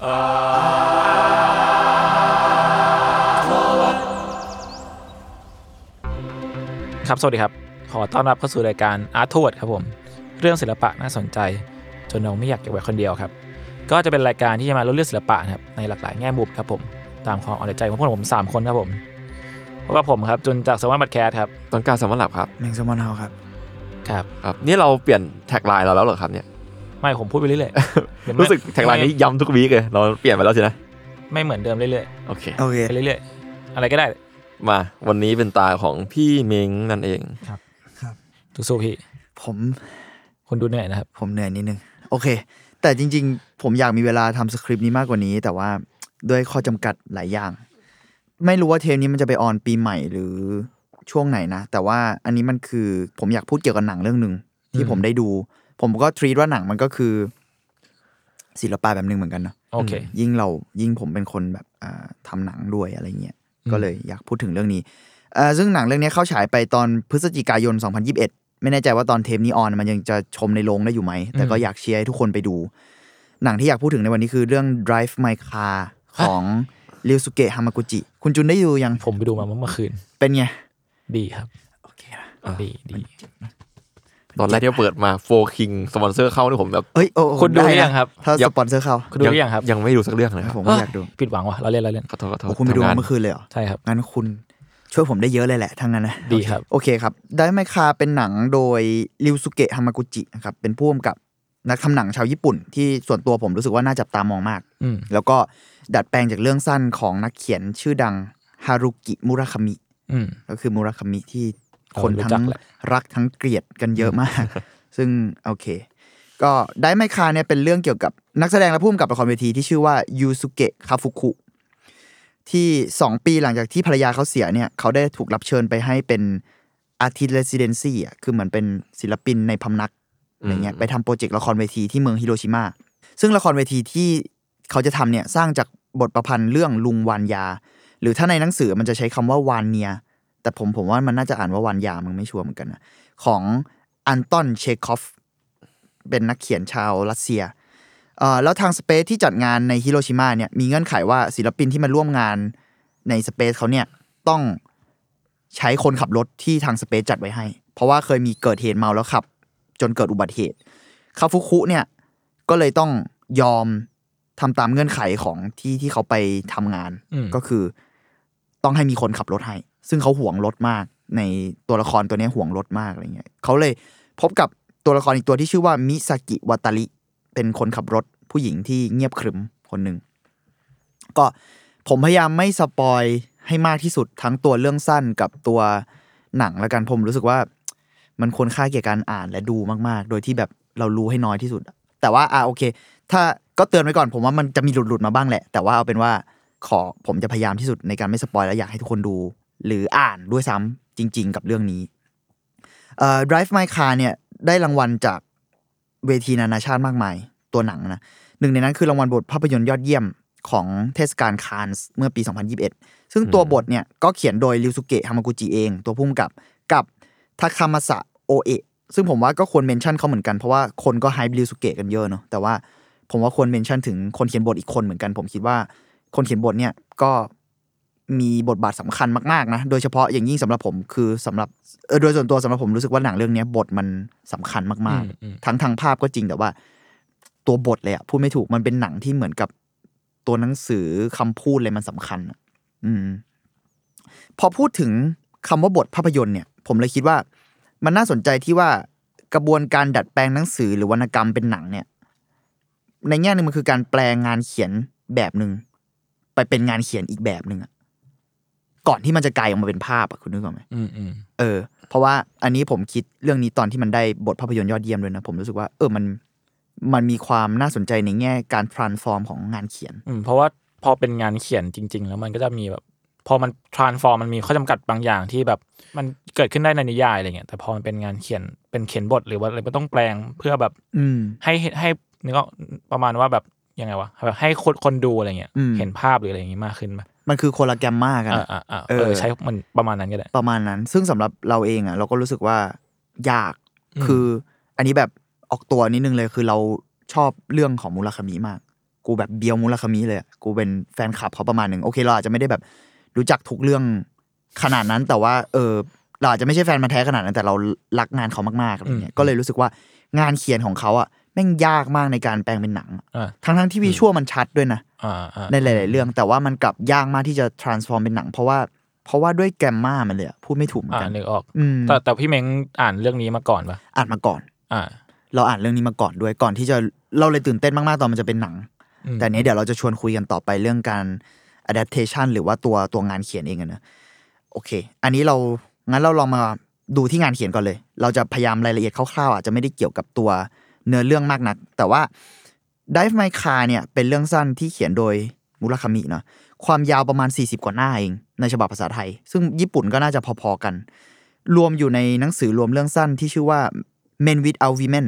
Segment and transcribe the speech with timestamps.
[0.00, 0.02] ค
[7.10, 7.52] รับ สวัสดีครับ
[7.92, 9.82] ขอต้อนรับเข้าสู่รายการอาร์ทวดครับผม
[10.40, 11.38] เรื่องศิลปะน่าสนใจ
[12.10, 13.30] จนเราไม่อยากเก็บไว้คนเดียวครับ
[13.90, 16.80] ก็จะเป็นรายการที่จะมาเล่าเรื่องศิลปะนะครับในหลากหลายแง่มุมครับผม
[17.26, 18.88] ตามความเอาใจของพวกผม 3 คนครับผม
[19.84, 23.30] พบกับผมครับจนจากสวัสดิ์บัตแคสครับต้นกล้ารสำหรับครับ แมงสมอนเฮาครับ
[24.08, 26.46] ครับ ครับ นี่เราเปลี่ยนแท็กไลน์เราแล้วเหรอครับเนี่ย
[27.00, 30.74] ไม่ผมพูดไปเรื่อยๆเดี๋ยวไม่รู้สึกแท็กไลน์นี้ย้ำทุกวีคเลยเราเปลี่ยนไปแล้วสินะ
[31.32, 34.06] ไม่เหมือนเดิมเรื่อยโอเคโอเคๆไปเรื่อยๆ อะไรก็ได้
[34.68, 37.20] มาวันนี้เป็นตาของพี่เม้งนั่นเอง
[38.54, 38.94] สู้ๆพี่
[39.42, 39.56] ผม
[40.48, 41.78] คุณดูเหนื่อยนะครับ ผมเหนื่อยนิดนึง
[42.10, 42.26] โอเค
[42.82, 45.68] แต่จริง ๆ ผมอยากมีเวลาทำสคริปต์นี้มากกว่านี้ แต่ว่า
[46.30, 47.50] ด้วยข้อจำกัดหลายอย่าง
[48.46, 50.34] ไม่รู้ว่าเทปนี้มันจะไปออนปีใหม่หรือ
[51.10, 52.88] ช่วงไหนนะ แต่ว่าอันนี้มันคือ
[53.20, 54.34] ผมอยากพูดเกี่ยวกับหนังเรื่องหนึ่ง
[54.74, 55.28] ที่อืมผมได้ดู
[55.80, 57.12] ผมก็ทรีตว่าหนังมันก็คือ
[58.60, 60.48] ศิลปะแบบหนึ่งเหมือนกันเนาะโอเค ยิ่งเรา
[60.80, 64.80] ยิ่งผมเป็นคนแบบอ่าทำหนังด้วยอะไรเงี้ยอืมก็เลยอยากพูดถึงเรื่องนี้
[65.34, 67.74] เอ่อซึ่งหนังเรื่องนี้เข้าฉายไปตอนพฤศจิกายน
[68.18, 72.56] 2021 ไม่แน่ใจว่าตอนเทปนี้ออนมันยังจะชมในโรงได้อยู่ไหม แต่ก็อยากเชียร์ให้ทุกคนไปดู
[73.44, 75.76] หนังที่อยากพูดถึงในวันนี้คือเรื่อง Drive My Car
[76.18, 76.42] ของ
[77.08, 80.42] ริวสุเกะฮามากุจิ คุณจุนได้ดูยังผมไปดูมาเมื่อคืน เป็นไง
[81.16, 81.46] ดีครับ
[81.84, 82.28] โอเคนะ
[82.62, 82.94] ดีดี
[84.40, 94.26] ตอนแรกที่เปิดมาโฟคิงสปอนเซอร์เข้านี่ผมแบบเอ้ยโอ้โอ้คุณดูหรือไนะยังครับถ้าสปอนเซอร์เข้าคุณดูหรือยังครับยังไม่ดูสักเรื่องเลยคครัรับบผมก็อยากดูผิดหวังว่ะเราเล่นเราเล่นขอโทษขอโทษโอ้คุณไปดูทำงามานเมื่อคืนเลยเหรอใช่ครับงั้นคุณ
[94.92, 98.80] ช่วยผมได้เยอะเลยแหละทั้งนั้นนะดีครับโอเคครับได้ไมคาเป็นหนังโดย
[99.26, 101.16] ริวสุเกะฮามากุจินะครับเป็นผู้กำกับ
[101.70, 105.36] นักทำหนังชาวญี่ปุ่น ที่ส่วนตัวผมรู้สึกว่าน่าจับตามองมากอืมแล้วก็
[105.94, 108.14] ดัดแปลงจากเรื่องสั้นของนักเขียนชื่อดัง
[108.66, 109.74] ฮารุกิมุราคามิ
[110.12, 111.67] อืมก็คือมุราคามิที่เรา
[112.02, 112.60] คนรู้ทั้จักงแหละ
[112.92, 114.44] รักทั้งเกลียดกันเยอะมาก
[114.96, 115.08] ซึ่ง
[115.46, 115.66] โอเค
[116.42, 121.30] ก็ได้ไมคาเนี่ยเป็นเรื่องเกี่ยวกับนักแสดงและผู้กำกับละครเวทีที่ชื่อว่ายูสุเกะคาฟุคุ
[122.50, 122.68] ที่
[123.00, 126.22] สองปีหลังจากที่ภรรยาเขาเสียเนี่ยเขาได้ถูกรับเชิญไปให้เป็น
[127.00, 128.64] artist residency อะคือเหมือนเป็น
[129.00, 129.90] ศิลปินในพำนัก
[130.38, 132.64] อะไรเงี้ยไปทำโปรเจกต์ละครเวทีที่เมืองฮิโรชิมา
[133.20, 134.08] ซึ่งละครเวทีที่
[134.70, 135.68] เขาจะทำเนี่ยสร้างจาก
[136.00, 137.44] บทประพันธ์เรื่องลุงวานยา
[138.00, 139.90] หรือถ้าในหนังสือมันจะใช้คำว่าวานเนีย
[140.42, 142.82] แต่ผมผมว่ามันน่าจะอ่านว่าวานยามึงไม่ชัวร์เหมือนกันนะ
[143.24, 143.42] ของ
[144.06, 145.02] อันตอนเชคอฟ
[146.08, 147.42] เป็นนักเขียนชาวรัสเซีย
[148.18, 152.36] เอ่อแล้วทาง space ที่จัดงานในฮิโรชิมาเนี่ยมีเงื่อนไขว่าศิลปินที่มาร่วมงาน
[153.08, 153.86] ในสเปซเขาเนี่ย
[154.28, 154.42] ต้อง
[155.56, 159.24] ใช้คนขับรถที่ทางสเปซจัดไว้ให้ เพราะว่าเคยมีเกิดเหตุเมาแล้วขับ
[159.80, 160.56] จนเกิดอุบัติเหตุ
[161.18, 161.84] คาฟุคุเนี่ย
[162.48, 162.90] ก็เลยต้อง
[163.40, 163.66] ยอม
[164.40, 166.14] ทำตามเงื่อนไขของที่ที่เขาไป
[166.54, 167.62] ทำงานอืมก็คือ
[168.64, 169.56] ต้องให้มีคนขับรถให้
[169.88, 170.84] ซึ่งเขาห่วงรถมาก
[171.16, 171.22] ใน
[171.68, 173.72] ตัวละครตัวนี้ห่วงรถมากอะไรเงี้ยเขาเลย
[174.20, 174.48] พบกับ
[174.84, 176.84] ตัวละครอีกตัวที่ชื่อว่ามิซากิวาตาริ
[177.34, 179.38] เป็นคนขับรถผู้หญิงที่เงียบขรึม
[179.70, 179.96] คนหนึ่ง
[181.18, 181.24] ก็
[181.88, 183.04] ผมพยายามไม่สปอย
[183.46, 185.60] ให้มากที่สุดทั้งตัวเรื่องสั้นกับตัว
[186.38, 187.38] หนังแล้วกันผมรู้สึกว่า
[188.20, 189.56] มันควรค่าแก่การอ่านและดู
[189.88, 191.62] มาก ๆ โดยที่แบบเรารู้ให้น้อยที่สุด
[192.00, 192.62] แต่ว่าอ่าโอเค
[193.12, 193.22] ถ้า
[193.58, 196.10] ก็เตือนไว้ก่อนผมว่ามันจะมีหลุดๆมาบ้างแหละ แต่ว่าเอาเป็นว่า
[196.66, 199.16] ขอผมจะพยายามที่สุดในการไม่สปอยและอยากให้ทุกคนดู
[199.66, 201.82] หรืออ่านด้วยซ้ำจริง ๆ กับเรื่องนี้
[202.98, 204.12] เอ่อ Drive My Car เนี่ย
[204.46, 205.18] ได้รางวัลจาก
[206.06, 207.16] เวทีนานาชาติมากมาย
[207.54, 208.00] ตัวหนังนะ
[208.40, 210.04] หนึ่งในนั้นคือรางวัลบทภาพยนตร์ยอดเยี่ยม
[210.50, 212.20] ของเทศกาลคานส์เมื่อปี
[212.66, 216.30] 2021 ซึ่งตัวบทเนี่ยก็เขียนโดยริวสุเกะฮามากุจิเอง ตัวผู้กำกับ
[216.72, 216.84] กับ
[217.40, 218.62] ทาคามาสะโอเอะ
[218.94, 222.52] ซึ่งผมว่าก็ควร mention เขาเหมือนกัน เพราะว่าคนก็ hype ริวสุเกะกันเยอะเนาะแต่ว่า
[223.10, 225.56] ผมว่าควร mention ถึงคนเขียนบทอีกคนเหมือนกัน ผมคิดว่า
[226.16, 226.72] คนเขียนบทเนี่ย
[227.02, 227.10] ก็
[228.20, 231.48] มีบทบาทสำคัญมากๆนะโดยเฉพาะอย่างยิ่งสำหรับผมคือสำหรับ
[231.88, 233.86] เออโดยส่วนตัวสำหรับผมรู้สึกว่าหนังเรื่องเนี้ยบทมัน
[234.32, 236.48] สำคัญมากอืมอืมๆทั้งทางภาพก็จริงแต่ว่า
[237.46, 239.48] ตัวบทเลยอะพูดไม่ถูกมันเป็นหนังที่เหมือนกับ
[240.26, 240.86] ตัวหนังสือ
[241.18, 242.38] คำพูดเลยมันสำคัญอะ
[242.84, 243.06] อืม
[244.38, 244.90] พอพูดถึง
[245.48, 247.16] คำว่าบทภาพยนตร์เนี่ย ผมเลยคิดว่า
[247.84, 248.68] มันน่าสนใจที่ว่า
[249.34, 251.86] กระบวนการดัดแปลงหนังสือหรือวรรณกรรมเป็นหนังเนี่ย
[253.08, 254.70] ในแง่หนึ่งมันคือการแปลงงานเขียน
[255.14, 255.50] แบบหนึ่ง
[256.34, 257.70] ไปเป็นงานเขียนอีกแบบหนึ่งอะ
[258.88, 261.58] ก่อนที่มันจะกลายออกมาเป็นภาพอะคุณนึกออกไหมอืมอืมเออ
[261.88, 266.04] เพราะว่าอันนี้ผมคิดเรื่องนี้ตอนที่มันได้บทภาพยนตร์ยอดเยี่ยมเลยนะ ผมรู้สึกว่า เออมัน
[266.94, 270.46] มันมีความน่าสนใจในแง่การ transform ของงานเขียนอืมเพราะว่า
[270.84, 272.82] พอเป็นงานเขียนจริง ๆ แล้วมันก็จะมีแบบ
[273.26, 275.58] พอมัน transform มันมีข้อจำกัดบางอย่างที่แบบ
[275.96, 276.06] มัน
[276.36, 281.88] เกิดขึ้นได้ในนิยายอะไรเงี้ยแต่พอมันเป็นงานเขียนเป็นเขียนบทหรือว่าอะไรก็ต้องแปลงเพื่อแบบ อืมให้ให้
[282.24, 282.48] นึกออก
[282.92, 283.44] ประมาณว่าแบบ
[283.80, 292.56] ยังไงวะแบบให้คนคนดูอะไรเงี้ยอืมเห็นภาพหรืออะไรอย่างงี้มากขึ้นไหม มันคือคนละแกรมมากันอ่าอะอ่าอ่าเอเอออใช้มันประมาณนั้นก็ได้ประมาณนั้น ซึ่งสำหรับเราเองอะ เราก็รู้สึกว่า
[293.30, 293.52] ยาก
[293.96, 294.24] อืมคือ
[294.76, 295.10] อันนี้แบบ
[295.50, 296.56] ออกตัวนิดนึงเลยคือเรา
[297.12, 298.58] ชอบเรื่องของมูลคามิมาก
[299.06, 302.62] กูแบบเบียวมูลคามิเลยอะกูเป็นแฟนคลับเขาประมาณหนึ่งโอเคเราอาจจะไม่ได้แบบ
[303.16, 303.82] รู้จักทุกเรื่อง
[304.62, 305.72] ขนาดนั้นแต่ว่า เออ
[306.20, 307.54] เราอาจจะไม่ใช่แฟนมาแท้ขนาดนั้นแต่เรา
[307.98, 309.68] รักงานเขามากๆอะไรเงี้ยก็เลยรู้สึกว่า
[310.18, 314.87] งานเขียนของเขาอะแม่งยากมากในการแปลงเป็นหนังอ่าทั้งทั้งๆที่วิชวลมันชัดด้วยนะอ่าอ่า
[315.52, 318.58] ในหลาย ๆ เรื่อง แต่ว่ามันกลับยากมากที่จะ transform เป็นหนัง เพราะว่า
[319.04, 322.44] เพราะว่าด้วยแกรมมามันเลยอะพูดไม่ถูกเหมือนอ่ากันนึกออกอืมแต่แต่พี่เม้ง
[322.80, 324.40] อ่านเรื่องนี้มาก่อนปะอ่านมาก่อน
[324.72, 324.82] อ่า
[325.34, 326.76] เราอ่านเรื่องนี้มาก่อนด้วยก่อนที่จะ
[327.18, 328.54] เราเลยตื่นเต้นมาก ๆ ตอนมันจะเป็นหนัง
[329.06, 331.04] อืมแต่เนี้ยเดี๋ยวเราจะชวนคุยกันต่อไปเรื่องการ
[331.70, 333.80] adaptation หรือว่าตัวตัวงานเขียนเองอะนะ
[334.52, 334.70] โอเค
[335.04, 335.36] อันนี้เรา
[335.90, 336.42] งั้นเราลองมา
[336.96, 340.30] ดูที่งานเขียนก่อนเลย เราจะพยายามรายละเอียดคร่าว ๆ อาจจะไม่ได้เกี่ยวกับตัว
[340.88, 342.00] เนื้อเรื่องมากนัก แต่ว่า
[342.96, 345.14] Dive My Car เนี่ยเป็นเรื่องสั้นที่เขียนโดย
[345.60, 346.22] มุราคามิเนาะ
[346.64, 350.74] ความยาวประมาณ 40 กว่าหน้าเอง ในฉบับภาษาไทย ซึ่งญี่ปุ่นก็น่าจะพอๆกัน
[351.56, 353.60] รวมอยู่ในหนังสือรวมเรื่องสั้นที่ชื่อว่า
[354.26, 355.06] Men Without Women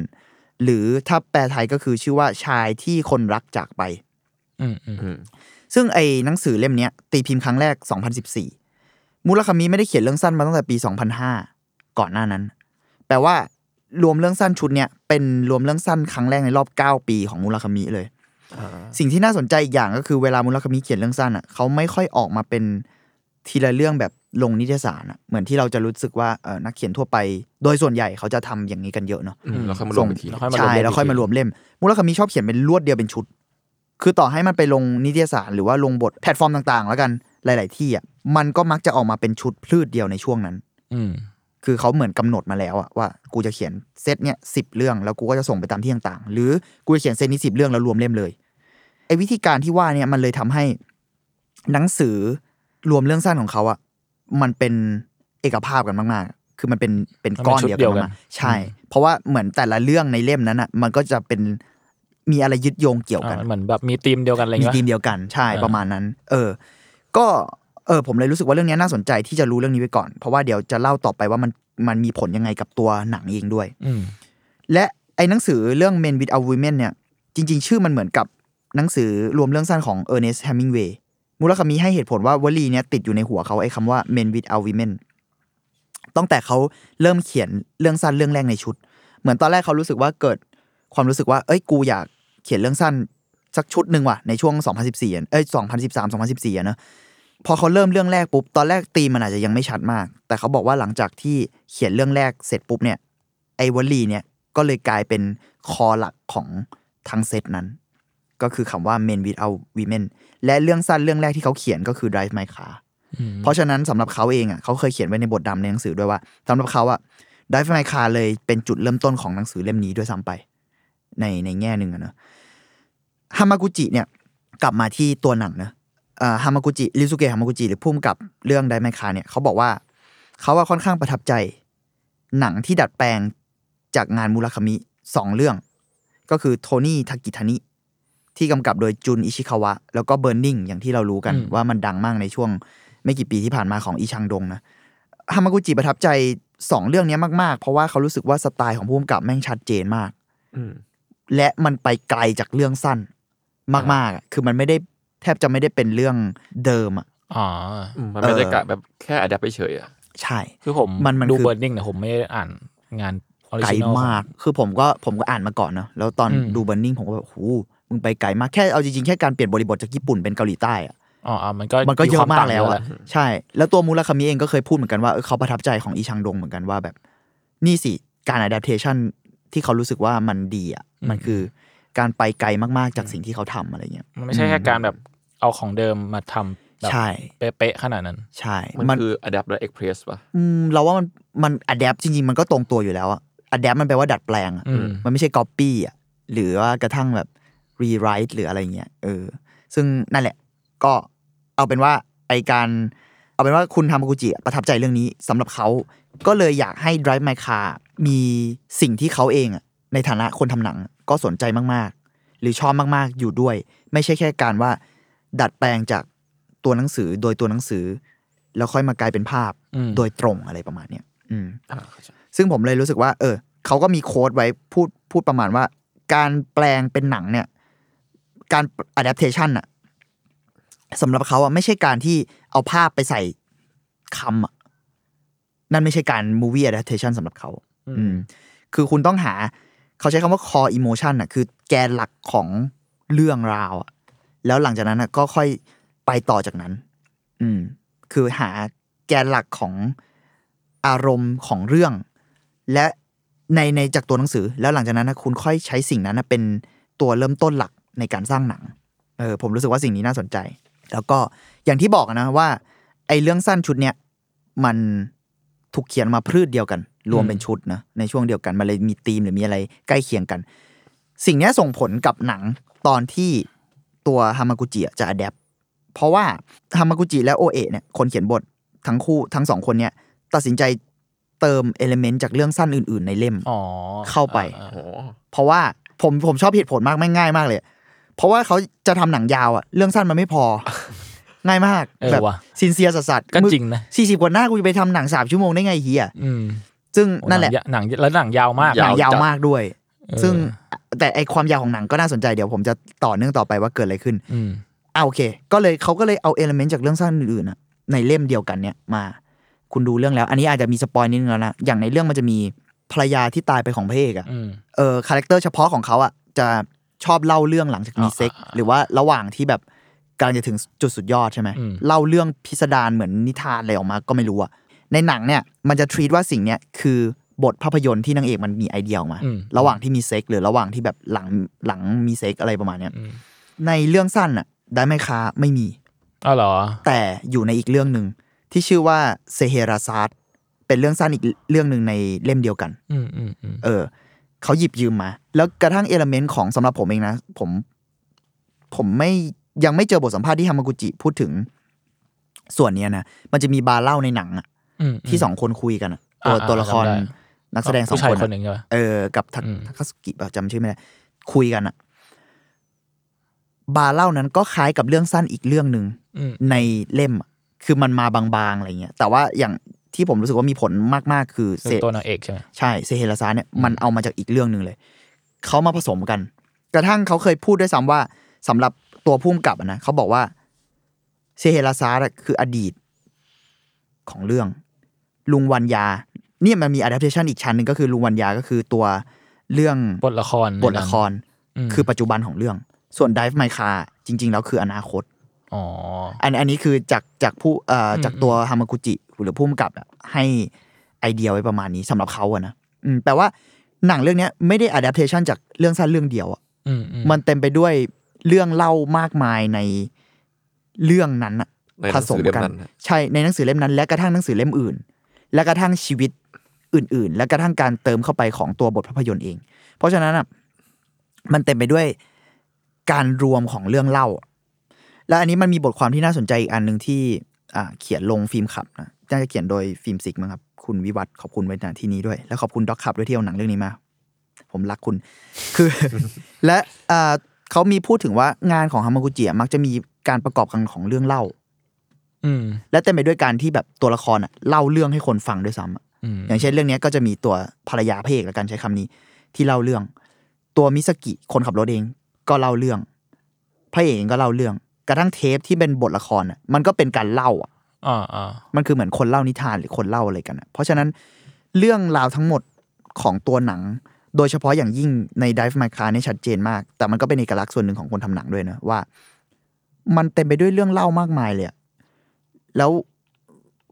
[0.63, 3.83] หรือถ้าแปลไทยก็คือชื่อว่าชายที่คนรักจากไป
[4.61, 5.17] อืมอืมอืม
[5.75, 7.75] ซึ่งไอ้หนังสือเล่มเนี้ยตีพิมพ์ครั้งแรก
[8.51, 10.77] 2014 มูลคามิไม่ได้เขียนเรื่องสั้นมาตั้งแต่ปี
[11.37, 12.43] 2005 ก่อนหน้านั้น
[13.07, 13.35] แปลว่า
[14.03, 18.07] รวมเรื่องสั้นชุดเนี้ยเป็นรวมเรื่องสั้นครั้งแรกในรอบ 9 ปีของมูราคามิเลย
[18.99, 22.65] สิ่งที่น่าสนใจอีกอย่างก็คือเวลามูราคามิเขียนเรื่องสั้นอะเขาไม่ค่อยออกมาเป็น
[23.49, 27.17] ทีละเรื่องแบบลงนิตยสารอะเหมือนที่เราจะรู้สึกว่าเออนักเขียนทั่วไป
[27.63, 31.49] โดยส่วนใหญ่เขาจะทำอย่างนี้กันเยอะเนาะอืมแล้วค่อยมารวมอีกทีแล้วค่อยมาใช่รวมเล่มแล้วค่อยมารวมเล่ม
[31.81, 33.25] มูราคามิชอบเขียนเป็นรวดเดียวเป็นชุด
[34.03, 37.11] คือต่อให้มันไปลงนิตยสารหรือว่าลงบนแพลตฟอร์มต่างๆ แล้วกัน
[37.45, 38.05] หลาย ๆ ที่อะ
[38.37, 40.57] มันก็มักจะออกมาเป็นชุดพลืดเดียวในช่วงนั้น
[40.95, 41.11] อืม
[41.65, 43.73] คือเขาเหมือนกำหนดมาแล้วอะว่ากูจะเขียน
[44.03, 46.51] เซตเนี้ยสิบเรื่องแล้วกูก็จะส่งไปตามที่ต่างๆ หรือ
[46.87, 48.31] กูจะเขียนเซตนี้สิบเรื่องแล้วรวมเล่มเลย
[49.07, 50.65] ไอ้วิธีการที่ว่าเนี่ยมันเลยทำให้
[51.73, 52.17] หนังสือ
[52.91, 53.79] รวมเรื่องสั้นของเขาอะ
[54.43, 54.75] มันเป็น
[55.43, 56.93] เอกภาพกันมากๆ คือมันเป็น
[57.23, 58.55] เป็นก้อนเดียวกันมากๆใช่
[58.89, 61.41] เพราะว่าเหมือนแต่ละเรื่องในเล่มนั้นอะมันก็จะเป็น
[62.31, 66.49] มีอะไรยึดโยงเกี่ยวกันอ่าเหมือนแบบมีธีมเดียวกันอะไรมีเงี้ยทีมเดียวกันใช่อ่าประมาณนั้น เออ
[67.17, 67.27] ก็
[67.91, 71.51] เออผมเลยรู้สึกว่าเรื่องนี้น่าสนใจที่จะรู้เรื่องนี้ไว้ก่อน เพราะว่าเดี๋ยวจะเล่าต่อไปว่ามัน
[71.89, 74.03] มันมีผลยังไงกับตัวหนังเองด้วยอืม
[74.73, 74.85] และ
[75.17, 76.93] ไอ้หนังสือเรื่อง Men Without Women เนี่ย
[77.35, 78.27] จริง ๆ ชื่อมันเหมือนกับ
[78.77, 80.91] หนังสือรวมเรื่องสั้นของ Ernest Hemingway
[81.41, 84.93] มูลคามิให้เหตุผลว่าวลีเนี้ยติดอยู่ในหัวเขาไอ้คำว่า Men Without Women
[86.17, 86.59] ตั้งแต่เขา
[87.03, 87.49] เริ่มเขียน
[87.81, 88.75] เรื่องสั้นเรื่องแรกในชุด
[89.21, 90.39] เหมือนตอนแรกเขารู้สึกว่าเกิด
[90.95, 92.05] ความรู้สึกว่า เอ้ยกูอยาก
[92.45, 92.95] เขียนเรื่องสั้น
[93.57, 94.55] สักชุดหนึ่งว่ะในช่วง
[94.87, 95.45] 2014อะเอ้ย
[95.81, 96.77] 2013 2014อะเนอะ
[97.47, 101.37] พอเขาเริ่มเรื่องแรกปุ๊บตอนแรกตีมมันอาจจะยังไม่ชัดมาก แต่เขาบอกว่าหลังจากที่
[101.71, 102.99] เขียนเรื่องแรกเสร็จปุ๊บเนี่ย
[103.57, 104.23] ไอ้วลีเนี่ย
[104.57, 105.23] ก็เลยกลายเป็น
[105.71, 106.47] คอหลักของ
[107.09, 107.67] ทั้งเซตนั้น
[108.43, 110.05] ก็คือคำว่า men without women
[110.45, 112.73] และเรื่องสั้นเรื่องแรกที่เขาเขียนก็คือ drive my car
[113.19, 116.99] อืมเพราะฉะนั้นสำหรับเขาเองอะเขาเคยเขียนไว้ในบทดำในหนังสือด้วยว่าสำหรับเขาอะ
[117.53, 120.31] drive my car เลยเป็นจุดเริ่มต้นของหนังสือเล่มนี้ด้วยซ้ำไป
[121.21, 122.15] ในในแง่หนึ่งอะเนอะ
[123.37, 124.07] ฮามากุจิเนี่ย
[124.63, 125.80] กลับมาที่ตัวหนังนะอ่า
[126.43, 129.71] ฮามากุจิริสุเกะฮามากุจิหรือพุ่มกับเรื่องไดไมคาเนี่ยเขาบอกว่า
[130.41, 131.33] เขาว่าค่อนข้างประทับใจ
[132.41, 133.19] หนังที่ดัดแปลง
[133.97, 134.75] จากงานมูราคามิ
[135.17, 135.57] สองเรื่อง
[136.31, 137.57] ก็คือโทนี่ทากิทานิ
[138.37, 142.51] ที่กำกับโดยจุนอิชิคาวะ แล้วก็เบิร์นิงอย่างที่เรารู้กันอืมว่ามันดังมากในช่วง
[143.05, 144.61] ไม่กี่ปีที่ผ่านมาของอีชังดงนะ
[145.35, 146.09] ฮามากุจิประทับใจ
[146.71, 150.11] สองเรื่องเนี้ยมากๆ เพราะว่าเขารู้สึกว่าสไตล์ของผู้กำกับแม่งชัดเจนมาก
[150.57, 150.73] อืม
[151.37, 152.99] และมันไปไกลจากเรื่องสั้น
[153.75, 154.77] มากๆอะคือมันไม่ได้
[155.23, 156.17] แทบจะไม่ได้เป็นเรื่อง
[156.67, 157.47] เดิมอะอ๋อ
[157.97, 159.91] อืมมันไม่ได้เออกะแบบแค่อัดไปเฉยๆอะ
[160.23, 162.49] ใช่ คือผมมันมันดูคือเบิร์ดดิ้งแต่ผมไม่ได้อ่าน
[163.01, 163.15] งาน
[163.51, 167.37] ออริไกลจินอลมาก คือผมก็ผมก็อ่านมาก่อนเนอะแล้วตอนอืมดูเบ r ร์นิ่งผมก็แบบโห
[167.89, 170.97] มึงไปไกลมากแค่เอาจริงๆแค่การเปลี่ยนบริบทจากญี่ปุ่นเป็นเกาหลีใต้อะ
[171.27, 176.95] อ๋ออะมันก็มันก็เยอะมากต่งแล้วเยอะหะใช่ แล้วตัวมูราคามิเองก็เคยพูดเหมือนกันว่าเออเขาประทับใจของอีชังดงเหมือนกันว่าแบบ
[177.67, 177.93] นี่สิ
[178.29, 178.97] การ adaptation
[179.53, 181.41] ที่เขารู้สึกว่ามันดีอะมันคือ
[181.99, 182.49] การไปไกล
[182.79, 184.97] มากๆจากสิ่งที่เขาทำอะไรเงี้ยมันไม่ใช่แค่การแบบ
[185.41, 187.07] เอาของเดิมมาทำแบบใช่
[187.39, 191.07] เป๊ะๆขนาดนั้น ใช่ มันคือ adapt และ express ป่ะ อืมเราว่ามัน
[191.43, 193.21] มัน adapt จริง ๆ มันก็ตรงตัวอยู่แล้วอะ
[193.57, 195.95] adapt มันแปลว่าดัดแปลงอะอืม มันไม่ใช่ copy อะ
[196.33, 197.29] หรือว่ากระทั่งแบบ
[197.83, 199.25] rewrite หรืออะไรเงี้ยเออ
[199.75, 200.37] ซึ่งนั่นแหละ
[200.85, 200.93] ก็
[201.57, 201.93] เอาเป็นว่า
[202.29, 202.69] ไอการ
[203.35, 205.67] เอาเป็นว่าคุณทามากุจิอะประทับใจเรื่องนี้สำหรับเขา
[206.27, 207.67] ก็เลยอยากให้ Drive My Car
[208.07, 208.19] มี
[208.81, 210.79] สิ่งที่เขาเองอะในฐานะคนทำหนัง
[211.09, 211.45] ก็สนใจ
[211.75, 213.57] มากๆ หรือชอบมากๆอยู่ด้วย
[213.93, 214.71] ไม่ใช่แค่การว่า
[215.41, 216.03] ดัดแปลงจาก
[216.65, 217.85] ตัวหนังสือโดยตัวหนังสือ
[218.57, 223.35] แล้วค่อยมากลายเป็นภาพอืมโดยตรงอะไรประมาณเนี้ยอืมอ่าเข้าใจซึ่งผมเลยรู้สึกว่า เออ
[223.67, 225.65] เขาก็มีโค้ดไว้พูดพูดประมาณว่า
[226.15, 227.47] การแปลงเป็นหนังเนี่ย
[228.53, 228.65] การ
[229.01, 229.67] adaptation อะ
[231.03, 232.17] สำหรับเขาอะไม่ใช่การที่
[232.51, 233.21] เอาภาพไปใส่
[234.19, 234.53] คำอะ
[235.73, 237.51] นั่นไม่ใช่การ movie adaptation สำหรับเขา
[237.99, 238.15] อืม
[238.75, 239.35] คือคุณต้องหา
[240.01, 242.49] เขาใช้คำว่า core emotion อะคือแกนหลักของ
[243.15, 243.91] เรื่องราวอะ
[244.47, 245.49] แล้วหลังจากนั้นก็ค่อย
[246.07, 246.73] ไปต่อจากนั้น
[247.43, 247.61] อืม
[248.13, 248.51] คือหา
[249.09, 249.75] แกนหลักของ
[250.87, 251.93] อารมณ์ของเรื่อง
[252.73, 252.87] และ
[253.55, 256.43] ในในจากตัวหนังสือ แล้วหลังจากนั้นนะคุณค่อยใช้สิ่งนั้นนะเป็น
[257.01, 258.63] ตัวเริ่มต้นหลักในการสร้างหนัง
[259.19, 260.37] เออผมรู้สึกว่าสิ่งนี้น่าสนใจ
[260.93, 261.19] แล้วก็
[261.65, 262.49] อย่างที่บอกนะว่า
[263.09, 263.95] ไอ้เรื่องสั้นชุดเนี้ย
[264.65, 264.77] มัน
[265.75, 266.81] ถูกเขียนมาพืชเดียวกัน
[267.13, 269.57] รวมเป็นชุดนะในช่วงเดียวกันมันเลยมีธีมหรือมีอะไร
[269.89, 270.41] ใกล้เคียงกัน
[271.27, 272.43] สิ่งนี้ส่งผลกับหนัง
[272.87, 273.33] ตอนที่
[274.07, 275.35] ตัวฮามากุจิอะจะ adapt
[275.95, 276.25] เพราะว่า
[276.79, 278.43] ฮามากุจิและโอเอะเนี่ยคนเขียนบท
[278.87, 279.93] ทั้งคู่ทั้งสองคนเนี่ย
[280.35, 280.63] ตัดสินใจ
[281.41, 283.59] เติม element จากเรื่องสั้นอื่น ๆ ในเล่มอ๋อ
[284.11, 284.79] เข้าไปอ่โอ้โห
[285.33, 285.61] เพราะว่า
[286.03, 287.59] ผมผมชอบเหตุผลมากไม่ง่ายมากเลย
[288.17, 290.45] เพราะว่าเขาจะทำหนังยาวอะเรื่องสั้นมันไม่พอ
[291.47, 296.43] ง่ายมากเออแบบว่ะ sincere สัสๆก็จริงนะสี่สิบกว่าหน้ากูจะไปทำหนังสามชั่วโมงได้ไงเฮียอืม
[296.97, 299.80] ซึ่งโอ้นั่นแหละหนังยหนังแล้วหนังยาวมากหนังยาวมากด้วยเออ
[300.23, 300.35] ซึ่ง
[300.99, 302.75] แต่ไอความยาวของหนังก็น่าสนใจเดี๋ยวผมจะ
[303.05, 304.51] ต่อเนื่องต่อไปว่าเกิดอะไรขึ้นอืม
[304.95, 305.21] อ่าโอเค
[305.53, 307.59] ก็เลยเขาก็เลยเอา element จากเรื่องสั้นอื่นๆอะ
[307.93, 309.03] ในเล่มเดียวกันเนี่ยมา
[309.73, 312.39] คุณดูเรื่องแล้ว อันนี้อาจจะมีสปอยล์นิดนึงแล้วนะอย่างในเรื่องมันจะมี
[312.93, 316.47] ภรรยาที่ตายไปของพระเอกอะอืมเออคาแรคเตอร์เฉพาะของเขาอะจะ
[317.05, 319.61] ชอบเล่าเรื่องหลังจากมีอ่าเซ็กส์อ่าหรือว่าระหว่างที่แบบ
[320.19, 324.51] กำลังจะถึงจุดสุดยอดใช่ไหมอืมเล่าเรื่องพิสดารเหมือนนิทานอะไรออกมาก็ไม่รู้อะ
[324.93, 327.01] ในหนังเนี่ยมันจะ treat ว่าสิ่งเนี้ยคือ
[327.45, 331.27] บทภาพยนตร์ที่นางเอกมันมีไอเดียออกมาอืมระหว่างที่มีเซ็กส์หรือระหว่างที่แบบหลัง
[331.67, 333.11] หลังมีเซ็กส์อะไรประมาณเนี้ยอืม
[333.67, 335.67] ในเรื่องสั้นอะได้ไหมคะไม่มี
[336.27, 336.53] อ๋อเหรอ
[336.87, 338.07] แต่อยู่ในอีกเรื่องหนึ่ง
[338.53, 338.99] ที่ชื่อว่า
[339.35, 340.15] Scheherazade
[340.67, 341.93] เป็นเรื่องสั้นอีกเรื่องหนึ่งใน
[342.25, 343.83] เล่มเดียวกันอืมอืมอืมเออ
[344.43, 347.51] เขาหยิบยืมมา แล้วกระทั่ง element ของสำหรับผมเองนะ ผม
[348.77, 349.11] ผมไม่
[349.65, 351.31] ยังไม่เจอบทสัมภาษณ์ที่ฮามากุจิพูดถึง
[352.59, 354.47] ส่วนเนี้ยนะมันจะมีบาร์เล่าในหนังอะ
[354.81, 356.99] อืมที่สองคนคุยกันอะตัวอ่าตัวละครจำได้
[357.55, 360.77] นักแสดงสองผู้ชายคนคอะนหนึ่งใช่ปะเออกับทักอืมทักสุกิป่ะจำชื่อไม่ได้
[361.33, 361.75] คุยกันอะ
[363.77, 365.85] บาร์เล่านั้นก็คล้ายกับเรื่องสั้นอีกเรื่องหนึ่ง
[366.19, 366.55] อืมใน
[366.95, 367.29] เล่มอะ
[367.65, 369.53] คือมันมาบางๆอะไรเงี้ย แต่ว่าอย่าง
[369.95, 370.73] ที่ผมรู้สึกว่ามีผล
[371.13, 374.77] มากๆ คือเซเป็นตัวนางเอกใช่ไหมใช่เซเฮราซาเนี่ยมันเอามาจากอีกเรื่องหนึ่งเลย
[375.47, 376.21] เขามาผสมกัน
[376.75, 378.01] กระทั่งเขาเคยพูดด้วยซ้ำว่า
[378.49, 378.73] สำหรับ
[379.07, 380.23] ตัวพุ่มกับอะนะเขาบอกว่า
[381.39, 382.73] เซเฮราซาอะคืออดีต
[384.11, 384.47] ของเรื่อง
[385.33, 385.87] ลุงวันยา
[386.43, 388.85] เนี่ยมันมี adaptation อีกชั้นหนึ่งก็คือลุงวันยาก็คือตัว
[389.55, 391.11] เรื่องบทละครบทละคร
[391.57, 392.57] อืมคือปัจจุบันของเรื่อง
[392.97, 395.03] ส่วน Dive My Car จริง ๆ แล้วคืออนาคต
[395.55, 395.63] อ๋อ
[396.23, 400.25] อันอันนี้คือจากจากผู้เอ่ออมจากตัวฮามากุจิหรือผู้กำกับอะให้
[401.01, 402.55] ไอเดียไว้ประมาณนี้สำหรับเขาอะนะ
[402.85, 403.27] อืมแปลว่า
[403.87, 407.73] หนังเรื่องเนี้ยไม่ได้ adaptation จากเรื่องสั้นเรื่องเดียวอะอืมอืมมันเต็มไปด้วย
[408.29, 409.59] เรื่องเล่ามากมายใน
[410.87, 411.49] เรื่องนั้นอะ
[411.81, 414.75] ในหผนังสสืมอเล่มกันนั้นนะใช่ในหนังสือเล่มนั้น และกระทั่งหนังสือเล่มอื่น
[415.35, 416.11] และกระทั่งชีวิต
[416.75, 419.37] อื่น ๆ และกระทั่งการเติมเข้าไปของตัวบทภาพยนตร์เอง
[419.79, 420.27] เพราะฉะนั้นอะ
[421.33, 421.87] มันเต็มไปด้วย
[422.93, 424.07] การรวมของเรื่องเล่า
[425.09, 427.03] และอันนี้มันมีบทความที่น่าสนใจอีกอันหนึ่งที่
[427.57, 433.71] อ่าเขียนลงฟิล์มขับนะน่าจะเขียนโดยฟิล์มซิกมั้งครับคุณวิวัฒน์ขอบคุณไว้ณที่นี้ด้วย แล้วขอบคุณด็อกขับด้วยที่เอาหนังเรื่องนี้มา
[434.53, 434.97] ผมรักคุณ
[435.57, 435.69] คือ
[436.47, 436.59] และ
[436.91, 437.13] อ่า
[437.53, 439.71] เขามีพูดถึงว่างานของฮามากุจิอะมักจะมี
[440.09, 441.23] การประกอบกันของเรื่องเล่า
[442.25, 447.35] อืมและเต็มไปด้วยการที่แบบตัวละครอะเล่าเรื่องให้คนฟังด้วยซ้ำ อะอืมอย่างเช่นเรื่องเนี้ยก็จะมีตัว
[447.69, 448.87] ภรรยาพระเอกและกันใช้คำนี้
[449.35, 449.83] ที่เล่าเรื่อง
[450.57, 451.83] ตัวมิสกิคนขับรถเอง
[452.29, 452.79] ก็เล่าเรื่อง
[453.73, 454.55] พระเอกเองก็เล่าเรื่อง
[454.89, 457.51] กระทั่งเทปที่เป็นบทละครอะมันก็เป็นการเล่าอะ
[457.87, 460.89] อ่าอ่ามันคือเหมือนคนเล่านิทานหรือคนเล่าอะไรกันอะเพราะฉะนั้น
[461.59, 462.43] เรื่องราวทั้งหมด
[463.03, 463.61] ของตัวหนัง
[464.17, 464.91] โดยเฉพาะอย่างยิ่ง
[465.21, 468.79] ใน Dive My Car เนี่ยชัดเจนมาก แต่มันก็เป็นเอกลักษณ์ส่วนหนึ่งของคนทำหนังด้วยนะว่า
[469.97, 471.57] มันเต็มไปด้วยเรื่องเล่ามากมายเลยอะ
[472.57, 472.71] แล้ว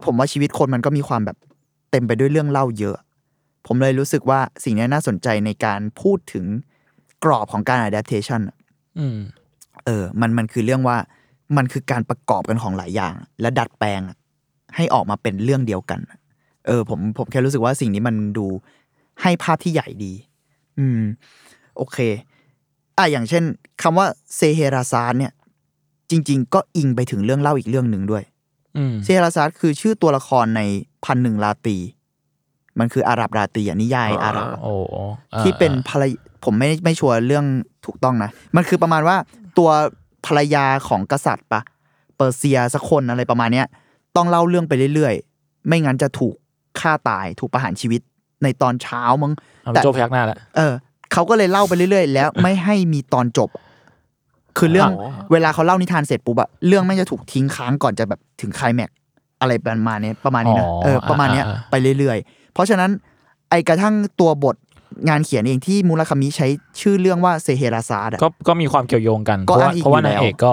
[0.04, 1.36] ผมว่าชีวิตคนมันก็มีความแบบ
[1.90, 2.96] เต็มไปด้วยเรื่องเล่าเยอะ
[3.66, 6.44] ผมเลยรู้สึกว่าสิ่งนี้น่าสนใจในการพูดถึง
[7.24, 8.56] กรอบของการ adaptation อะ
[8.98, 9.18] อืม
[9.86, 10.96] เออ มันมันคือเรื่องว่า
[11.56, 14.16] มันคือการประกอบกันของหลายอย่าง และดัดแปลงอะ
[14.76, 16.00] ให้ออกมาเป็นเรื่องเดียวกัน
[16.66, 18.46] เออ ผมผมแค่รู้สึกว่าสิ่งนี้มันดู
[19.22, 20.12] ให้ภาพที่ใหญ่ดี
[20.78, 21.00] อืม
[21.76, 21.98] โอเค
[22.98, 23.44] อะอย่างเช่น
[23.82, 25.32] คำว่าเซเฮราซานเนี่ย
[26.10, 28.37] จริง ๆ ก็อิงไปถึงเรื่องเล่าอีกเรื่องหนึ่งด้วยอืม
[29.04, 30.60] เซเฮราซานคือชื่อตัวละครใน
[31.04, 31.76] พันหนึ่งราตรี
[32.78, 34.74] มันคืออาหรับราตรีอะนิยายอาหรับอะโอ้
[35.34, 36.12] อ่าที่เป็นภรรย
[36.44, 37.44] ผมไม่ไม่ชัวร์เรื่อง
[37.86, 39.16] ถูกต้องนะ มันคือประมาณว่า
[39.58, 39.70] ตัว
[40.26, 41.60] ภรรยาของกษัตริย์ปะ
[42.16, 43.66] เปอร์เซียสักคนอะไรประมาณเนี้ย
[44.16, 46.34] ต้องเล่าเรื่องไปเรื่อยๆ ไม่งั้นจะถูก
[46.80, 48.00] ฆ่าตายถูกประหารชีวิต
[48.42, 49.32] ในตอนเช้ามั้ง
[49.64, 50.72] เอาแต่โจพยักหน้าแล้วเออ
[51.12, 53.48] เขาก็เลยเล่าไปเรื่อยๆ แล้วไม่ให้มีตอนจบ
[54.58, 58.96] คือเรื่องอ๋อเวลาเขาเล่านิทานเสร็จปุ๊บอะเรื่องไม่งจะถูกทิ้งค้างก่อนจะแบบถึงไคลแม็กซ์
[59.40, 62.90] อะไรประมาณนี้ประมาณนี้นะอ๋อเออประมาณเนี้ยอ่าอ่าไปเรื่อยๆ เพราะฉะนั้น
[63.50, 64.56] ไอกระทั่งตัวบท
[65.08, 66.46] งานเขียนเองที่มูราคามิใช้
[66.80, 70.52] ชื่อเรื่องว่าเซเฮราซาดอะก็ก็มีความเกี่ยวโยงกันเพก็ราะว่าอ้างอิงเพราะว่าอยู่นางแล้วเอกก็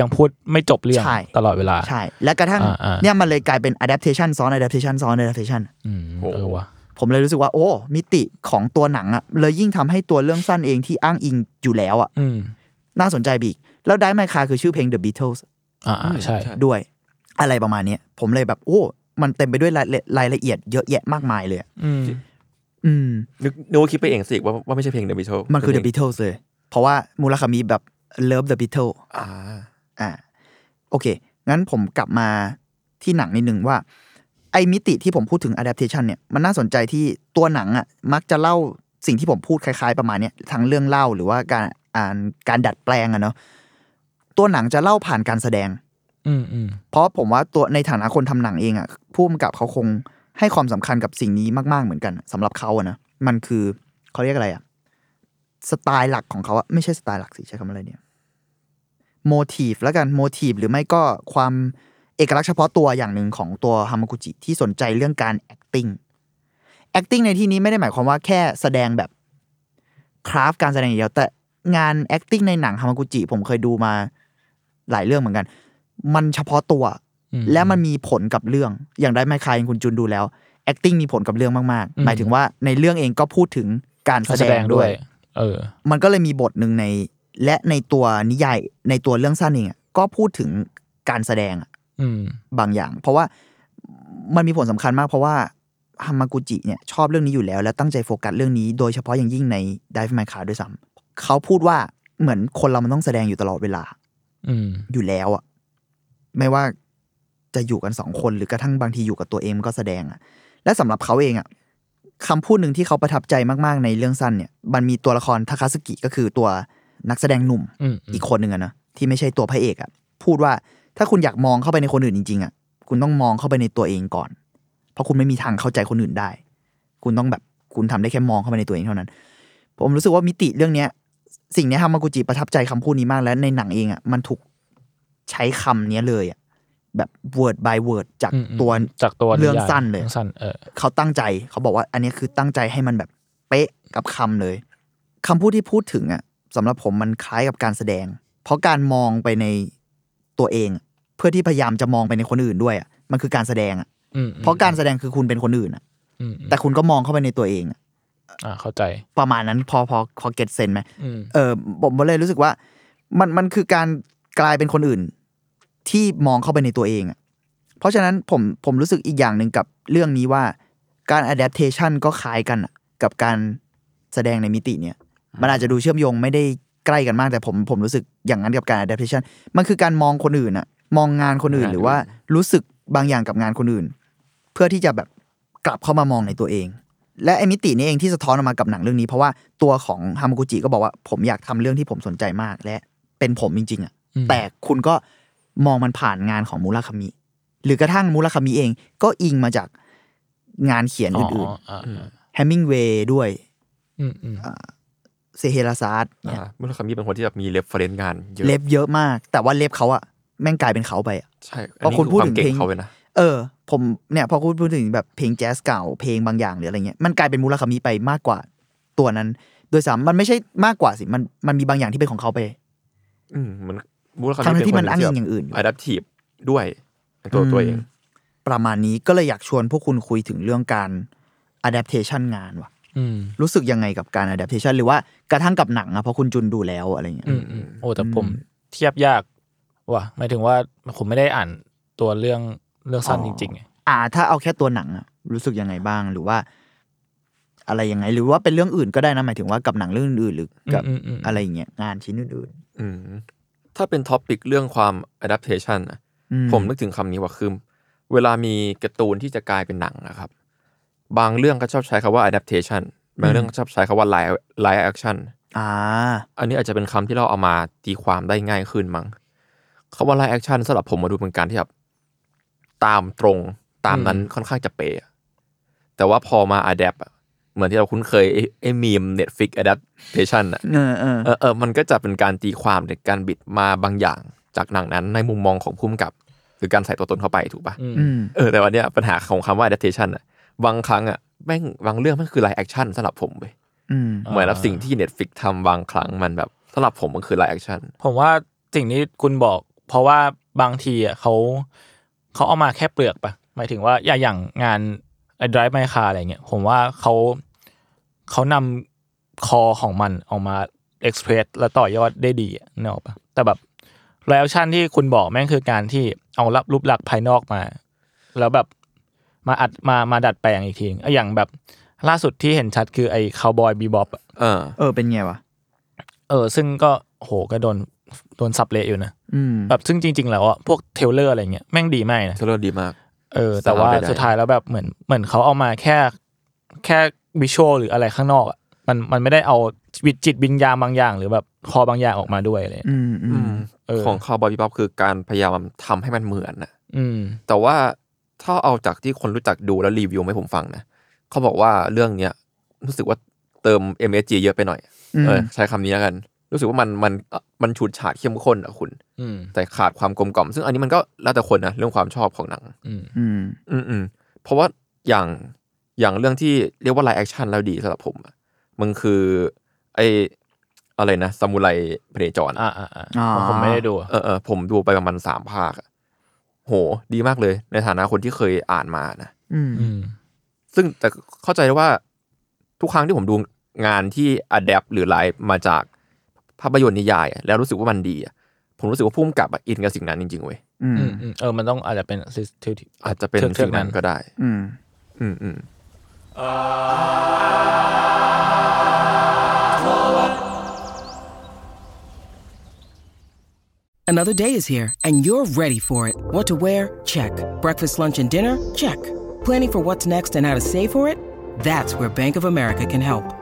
[0.00, 6.64] ยังพูดไม่จบเรื่องใช่ตลอดเวลาใช่ และกระทั่งอ่าอ่าเนี่ยมันเลยกลายเป็น adaptation ซ้อน adaptation ซ้อน adaptation อืมโอ้เออวะ
[6.98, 12.36] ผมเลยรู้สึกว่าโอ้ มิติของตัวหนังอะเลยยิ่งทำให้ตัวเรื่องสั้นเองที่อ้างอิงอยู่แล้วอะอืม
[13.00, 13.56] น่าสนใจบีก
[13.86, 15.38] แล้วได้ไมคาคือชื่อเพลง The Beatles
[15.86, 16.78] อ่าอ่าใช่ด้วย
[17.40, 18.80] อะไรประมาณเนี้ยผมเลยแบบ โอ้
[19.22, 22.02] มันเต็มไปด้วยรายละรายละเอียดเยอะแยะมากมายเลยอะอืม
[22.84, 23.08] อืม
[23.44, 26.34] นึกนึกว่าคิดไปเองสิว่าว่าไม่ใช่เพลง The Beatles มันคือ The เป็เพลง Beatles เลย
[26.70, 27.82] เพราะว่ามูราคามิแบบ
[28.30, 29.26] Love the Beatles อ่า
[30.00, 30.10] อ่า
[30.90, 31.06] โอเค
[31.48, 32.28] งั้นผมกลับมา
[33.02, 33.76] ที่หนังนิดนึงว่า
[34.52, 37.04] ไอ้มิติที่ผมพูดถึง adaptation เนี่ยมันน่าสนใจที่
[37.36, 38.56] ตัวหนังอะมักจะเล่า
[39.06, 41.64] สิ่งที่ผมพูดคล้าย ๆ ประมาณเนี้ยทั้งเรื่องเล่าหรือว่าการ
[41.96, 42.16] อ่าน
[42.48, 43.34] การดัดแปลงอะเนาะ
[44.36, 45.68] ตัวหนังจะเล่าผ่านการแสดง
[46.26, 49.86] อืมอืมเพราะผมว่าตัวในฐานะคนทำหนังเองอะผู้กำกับเขาคง
[50.38, 52.96] ให้ความสำคัญกับสิ่งนี้มากๆเหมือนกันสำหรับเขาอะนะ
[53.26, 53.64] มันคือ
[54.12, 54.62] เขาเรียกอะไรอะ
[55.70, 58.00] สไตล์หลักของเขาอะไม่ใช่สไตล์หลักสิใช้คำอะไรเนี่ย
[59.26, 61.02] โมทีฟแล้วกันโมทีฟหรือไม่ก็
[61.34, 61.52] ความ
[62.16, 65.90] เอกลักษณ์เฉพาะตัวอย่างหนึ่งของตัวฮามากุจิที่สนใจเรื่องการ acting
[66.98, 69.10] acting ในที่นี้ไม่ได้หมายความว่าแค่แสดงแบบ
[70.28, 71.24] คราฟการแสดงอย่างเดียวแต่
[71.76, 73.92] งาน acting ในหนังฮามากุจิผมเคยดูมา
[74.90, 75.46] หลายเรื่องเหมือนกัน
[76.14, 76.84] มันเฉพาะตัว
[77.32, 78.70] อืมและมันมีผลกับเรื่อง
[79.00, 80.24] อย่างได้ไมคายคุณจุนดูแล้ว
[80.70, 83.68] acting มีผลกับเรื่องมากอืมๆหมายถึงว่าในเรื่องเองก็พูดถึง
[84.08, 84.92] การการแสแสดดงงด้ด้ววยย
[85.38, 85.56] เออ
[85.90, 86.84] มันก็เลยมีบทหนึ่งใน
[87.44, 88.58] และในตัวนิยาย
[88.90, 90.50] ในตัวเรื่องสั้นเองอะก็พูดถึง
[91.10, 91.70] การแสดงอะ
[92.00, 92.20] อืม
[92.58, 93.24] บางอย่าง เพราะว่า
[94.36, 95.34] มันมีผลสำคัญมากเพราะว่า
[96.06, 99.56] ฮามากุจิเนี่ยชอบเรื่องนี้อยู่แล้ว และตั้งใจโฟกัสเรื่องนี้โดยเฉพาะอย่างยิ่งใน
[99.96, 100.91] Dive My Car ด้วยซ้ำ
[101.22, 101.76] เขาพูดว่า
[102.20, 103.82] เหมือนคนเรามันต้องแสดงอยู่ตลอดเวลา
[104.48, 105.42] อืม อยู่แล้วอะ
[106.38, 106.62] ไม่ว่า
[107.54, 110.18] จะอยู่กันสองคนหรือกระทั่งบางทีอยู่กับตัวเองมันก็แสดงอะ
[110.64, 111.46] และสำหรับเขาเองอะ
[112.26, 116.48] คำพูดหนึ่งที่เขาประทับใจมากๆในเรื่องสั้นเนี่ย มันมีตัวละครทาคาสกิก็คือตัว
[117.10, 119.90] นักแสดงหนุ่มอืมอีกคนหนึ่งอะนะที่ไม่ใช่ตัวพระเอกอะ
[120.24, 120.52] พูดว่า
[120.96, 122.52] ถ้าคุณอยากมองเข้าไปในคนอื่นจริงๆอะ
[122.88, 124.30] คุณต้องมองเข้าไปในตัวเองก่อน
[124.92, 126.30] เพราะคุณไม่มีทางเข้าใจคนอื่นได้
[127.04, 127.42] คุณต้องแบบ
[127.74, 129.08] คุณทำได้แค่มองเข้าไปในตัวเองเท่านั้น
[129.76, 130.88] ผมรู้สึกว่ามิติเรื่องเนี้ย
[131.56, 134.40] สิ่งเนี้ยฮามากุจิประทับใจคำพูดนี้มากและในหนังเองอะมันถูก
[135.30, 136.38] ใช้คำเนี้ยเลยอะ
[136.96, 138.70] แบบ word by word จากอืมอืมตัว
[139.02, 143.10] จากตัวเรื่องยายสั้นเลยรื่องสั้นเออเขาตั้งใจเขาบอกว่าอันเนี้ยคือตั้งใจให้มันแบบ
[143.48, 144.54] เป๊ะกับคำเลย
[145.26, 146.22] คำพูดที่พูดถึงอะ
[146.56, 148.06] สำหรับผมมันคล้ายกับการแสดง
[148.44, 149.46] เพราะการมองไปใน
[150.38, 150.70] ตัวเอง
[151.16, 155.82] เพื่อที่พยายามจะมองไปในคนอื่นด้วยอะมันคือการแสดงอะอืมเพราะการแสดงคือคุณเป็นคนอื่นอะ
[156.20, 157.78] อืมแต่คุณก็มองเข้าไปในตัวเองอะ
[158.44, 158.82] อ่าเข้าใจ
[159.18, 161.50] ประมาณนั้นพอพอพอเก็ตเซนไหมอืมเออ
[161.82, 162.50] ผมเลยรู้สึกว่า
[163.18, 163.88] มันมันคือการ
[164.40, 165.00] กลายเป็นคนอื่น
[165.90, 167.18] ที่มองเข้าไปในตัวเองอะ
[167.78, 170.42] เพราะฉะนั้นผมผมรู้สึกอีกอย่างหนึ่งกับเรื่องนี้ว่า
[171.10, 173.36] การ adaptation ก็คล้ายกันอะกับการ
[174.14, 174.96] แสดงในมิติเนี่ย
[175.40, 176.42] มันอาจจะดูเชื่อมโยงไม่ได้
[176.86, 179.22] ใกล้กันมากแต่ผมผมรู้สึกอย่างนั้นกับการ adaptation
[179.56, 180.66] มันคือการมองคนอื่นอะ
[180.96, 181.96] มองงานคนอื่นงานหรือว่า
[182.34, 182.62] รู้สึก
[182.94, 183.86] บางอย่างกับงานคนอื่น
[184.54, 185.08] เพื่อที่จะแบบ
[185.66, 186.66] กลับเข้ามามองในตัวเอง
[187.24, 189.30] และไอ้มิตินี้เองที่สะท้อนออกมากับหนังเรื่องนี้ เพราะว่า
[189.62, 192.76] ตัวของฮามากุจิก็บอกว่าผมอยากทำเรื่องที่ผมสนใจมาก และ
[193.18, 194.94] เป็นผมจริง ๆอะอืมแต่คุณก็
[195.66, 197.08] มองมันผ่านงานของมูราคามิ
[197.64, 198.70] หรือกระทั่งมูราคามิเอง
[199.02, 199.68] ก็อิงมาจาก
[200.70, 203.28] งานเขียนอื่นอ่าๆแฮมมิงเวย์ด้วย
[204.00, 204.36] อืมอืม
[205.38, 210.02] เซเฮราซาร์ดเนี่ยอ่ามุลคามิเป็นคนที่แบบมีเรฟเฟรนซ์งานเยอะเล็บเยอะมาก แต่ว่าเล็บเขาอะ
[210.42, 213.36] แม่งกลายเป็นเขาไปอะใช่เพราะคุณพูดถึงอันนี้อความเก่เพลงงเขาเลยนะเออ
[213.72, 213.82] ผม
[214.12, 218.38] เนี่ยพอคุณพูดถึงแบบเพลงแจ๊สเก่าเพลงบางอย่างหรืออะไรเงี้ยมันกลายเป็นมูราคามิไปมากกว่า
[218.98, 219.28] ตัวนั้น
[219.70, 222.38] โดยสามมันไม่ใช่มากกว่าสิมันมันมีบางอย่างที่เป็นของเขาไป
[223.34, 223.76] อืมเหมือน
[224.20, 226.04] บุคลิกทั้งที่มันเป็อ้างคอิงแบบอย่างอื่นอยู่ adaptive
[226.50, 226.64] ด้วย
[227.20, 227.76] ในตัวตัวเอง
[228.48, 230.90] ประมาณนี้ก็เลยอยากชวนพวกคุณคุยถึงเรื่องการ
[231.68, 234.96] adaptation งานว่ะอืมรู้สึกยังไงกับการ adaptation หรือว่า
[235.30, 238.26] กระทั่งกับหนังอะเพราะคุณจุนดูแล้วอะไรเงี้ยอืมอืมโอ้แต่ผม
[238.72, 239.22] เทียบยาก
[239.94, 240.54] ว่ะหมายถึงว่า
[240.98, 241.48] ผมไม่ได้อ่าน
[242.00, 242.40] ตัวเรื่อง
[242.88, 246.36] เรื่องสั้นจริงๆไงอ่า ถ้าเอาแค่ตัวหนังอะรู้สึกยังไงบ้างหรือว่า
[247.68, 252.96] อะไรยังไง หรือว่าเป็นเรื่องอื่นก็ได้นะหมายถึงว่ากับหนังเรื่องอื่นๆหรือกับอืมอืมอืมอะไรอย่างเงี้ยงานชิ้นอื่นอืม
[253.76, 257.50] ถ้าเป็นท็อปิกเรื่องความ adaptation นะๆอืผมนึกถึงคำนี้ว่าคือ
[258.12, 260.30] เวลามีการ์ตูนที่จะกลายเป็นหนังนะครับ
[261.18, 262.82] บางเรื่องก็ชอบใช้คาว่า adaptation
[263.20, 265.16] บางเรื่องก็ชอบใช้คาว่า live live action
[265.58, 265.68] อ่า
[266.38, 269.06] อันนี้อาจจะเป็นคำที่เราเอามาตีความได้ง่ายขึ้นมั้ง
[269.94, 271.70] คาว่า live action สำหรับผมมาดูเป็นการที่แบบ
[272.84, 273.38] ตามตรง
[273.86, 275.06] ตามนั้นค่อนข้างจะเป๊ะ
[275.96, 277.12] แต่ว่าพอมา adapt อะ
[277.54, 284.20] เหมือนที่เราคุ้นเคยไอ้ไอ้มีม Netflix adaptation อะเออเออเออเออมันก็จะเป็นการตีความในการบิดมาบางอย่าง
[284.56, 286.12] จากหนังนั้นในมุมมองของผู้กำกับ
[286.58, 290.22] หรือการใส่ตัวตนเข้าไปถูกปะอืมอืมเออแต่วันเนี้ยปัญหาของคำว่า adaptation อะ
[290.64, 293.52] บางครั้งอะแม่งบางเรื่องมันคือ live action สำหรับผมเว้ย
[293.92, 298.30] อืมเหมือนกับสิ่งที่ Netflix ทำบางครั้งมันแบบสำหรับผมมันคือ live action ผมว่า
[298.74, 300.18] สิ่งที่คุณบอก เพราะว่า
[300.60, 301.34] บางทีอะเขา
[302.34, 304.80] เขาเอามาแค่เปลือกปะหมายถึงว่าอย่างอย่างงาน
[305.38, 307.14] ไอ้ drive my car อะไรเงี้ยผมว่าเขา
[308.30, 310.56] เขานำคอของมันออกมา
[311.08, 313.58] express แล้วต่อยอดได้ดีอะนึกออกปะแต่แบบ
[314.26, 316.04] ไล a ชั่นที่คุณบอกแม่งคือการที่
[316.36, 317.60] เอารับรูปลักษณ์ภายนอกมา
[318.38, 318.66] แล้วแบบ
[319.48, 321.48] มาอัดมามาดัดแปลงอีกทีนึงอะอย่างแบบ
[322.08, 324.04] ล่าสุดที่เห็นชัดคือไอ้ Cowboy Bebop
[324.40, 325.38] เออ เออเป็นไงวะ
[326.30, 327.76] เออ ซึ่งก็โหก็โดน
[328.36, 332.92] โดนสับเละอยู่นะอืมแบบซึ่งจริง ๆ แล้วอะพวก trailer อะไรเงี้ยแม่งดีมากนะ trailer ดีมาก
[333.34, 335.96] เออ แต่ว่าสาวใดๆสุดท้ายแล้วแบบเหมือนเหมือนเขาเอามาแค่
[336.84, 336.98] แค่
[337.40, 339.56] วิชวลหรืออะไรข้างนอกอะมันมันไม่ได้เอา
[340.06, 343.54] วิจิตวิญญาณบางอย่าง หรือแบบคอบางอย่างออกมาด้วยอะไรเลยอืมอือืมม
[343.88, 345.50] เออของคาวบอยบีบ๊อบคือการพยายาม
[345.86, 347.76] ทำให้มันเหมือนนะอืมแต่ว่า
[348.42, 350.82] ถ้าเอาจากที่คนรู้จักดูแล้วรีวิวให้ผมฟังนะ
[351.30, 352.32] เขาบอกว่าเรื่องเนี้ย
[352.86, 353.16] รู้สึกว่า
[353.62, 354.80] เติม MSG เยอะไปหน่อย
[355.26, 356.14] เออ ใช้คำนี้แล้วกัน
[356.52, 357.12] รู้สึกว่ามันมัน
[357.62, 364.02] มันฉูดฉาดเข้มข้นอะคุณอืมแต่ขาดความกลมกล่อม ซึ่งอันนี้มันก็แล้วแต่คนนะเรื่องความชอบของหนัง อืมอืมอืมอืม
[364.42, 364.66] เพราะว่า
[365.08, 365.26] อย่าง
[366.00, 368.34] อย่างเรื่องที่เรียกว่า live action แล้วดีสำหรับผมอะ
[368.80, 369.20] มันคือ
[369.96, 370.00] ไอ
[370.98, 371.68] อะไรนะซามูไร
[372.14, 375.88] พเนจรอ่าอ่าอ่าอ๋อผมไม่ได้ดูเออเออผมดูไปประมาณสามภาคอะ
[376.66, 376.72] โห
[377.14, 379.98] ดีมากเลย ในฐานะคนที่เคยอ่านมานะอืมอืม
[380.74, 381.08] ซึ่งแต่
[381.42, 381.88] เข้าใจได้ว่า
[382.80, 383.34] ทุกครั้งที่ผมดู
[383.86, 385.82] งานที่ adapt หรือไลฟ์มาจาก
[386.62, 388.32] ภาพยนตร์นิยายอะแล้วรู้สึกว่ามันดีอะ
[388.78, 392.74] ผมรู้สึกว่าพุ่มกับอะอินกับสิ่งนั้นจริงๆเว้ยอืมอืมอืมเออมันต้องอาจจะเป็นซิสเทม
[393.06, 394.60] อาจจะเป็นสิ่งนั้นก็ได้ อืม
[395.20, 395.56] อืมอืม
[404.08, 406.16] Another day is here, and you're ready for it.
[406.34, 407.00] What to wear?
[407.04, 407.32] Check.
[407.62, 408.74] Breakfast, lunch, and dinner?
[408.74, 408.98] Check.
[409.44, 411.16] Planning for what's next and how to save for it?
[411.60, 413.41] That's where Bank of America can help.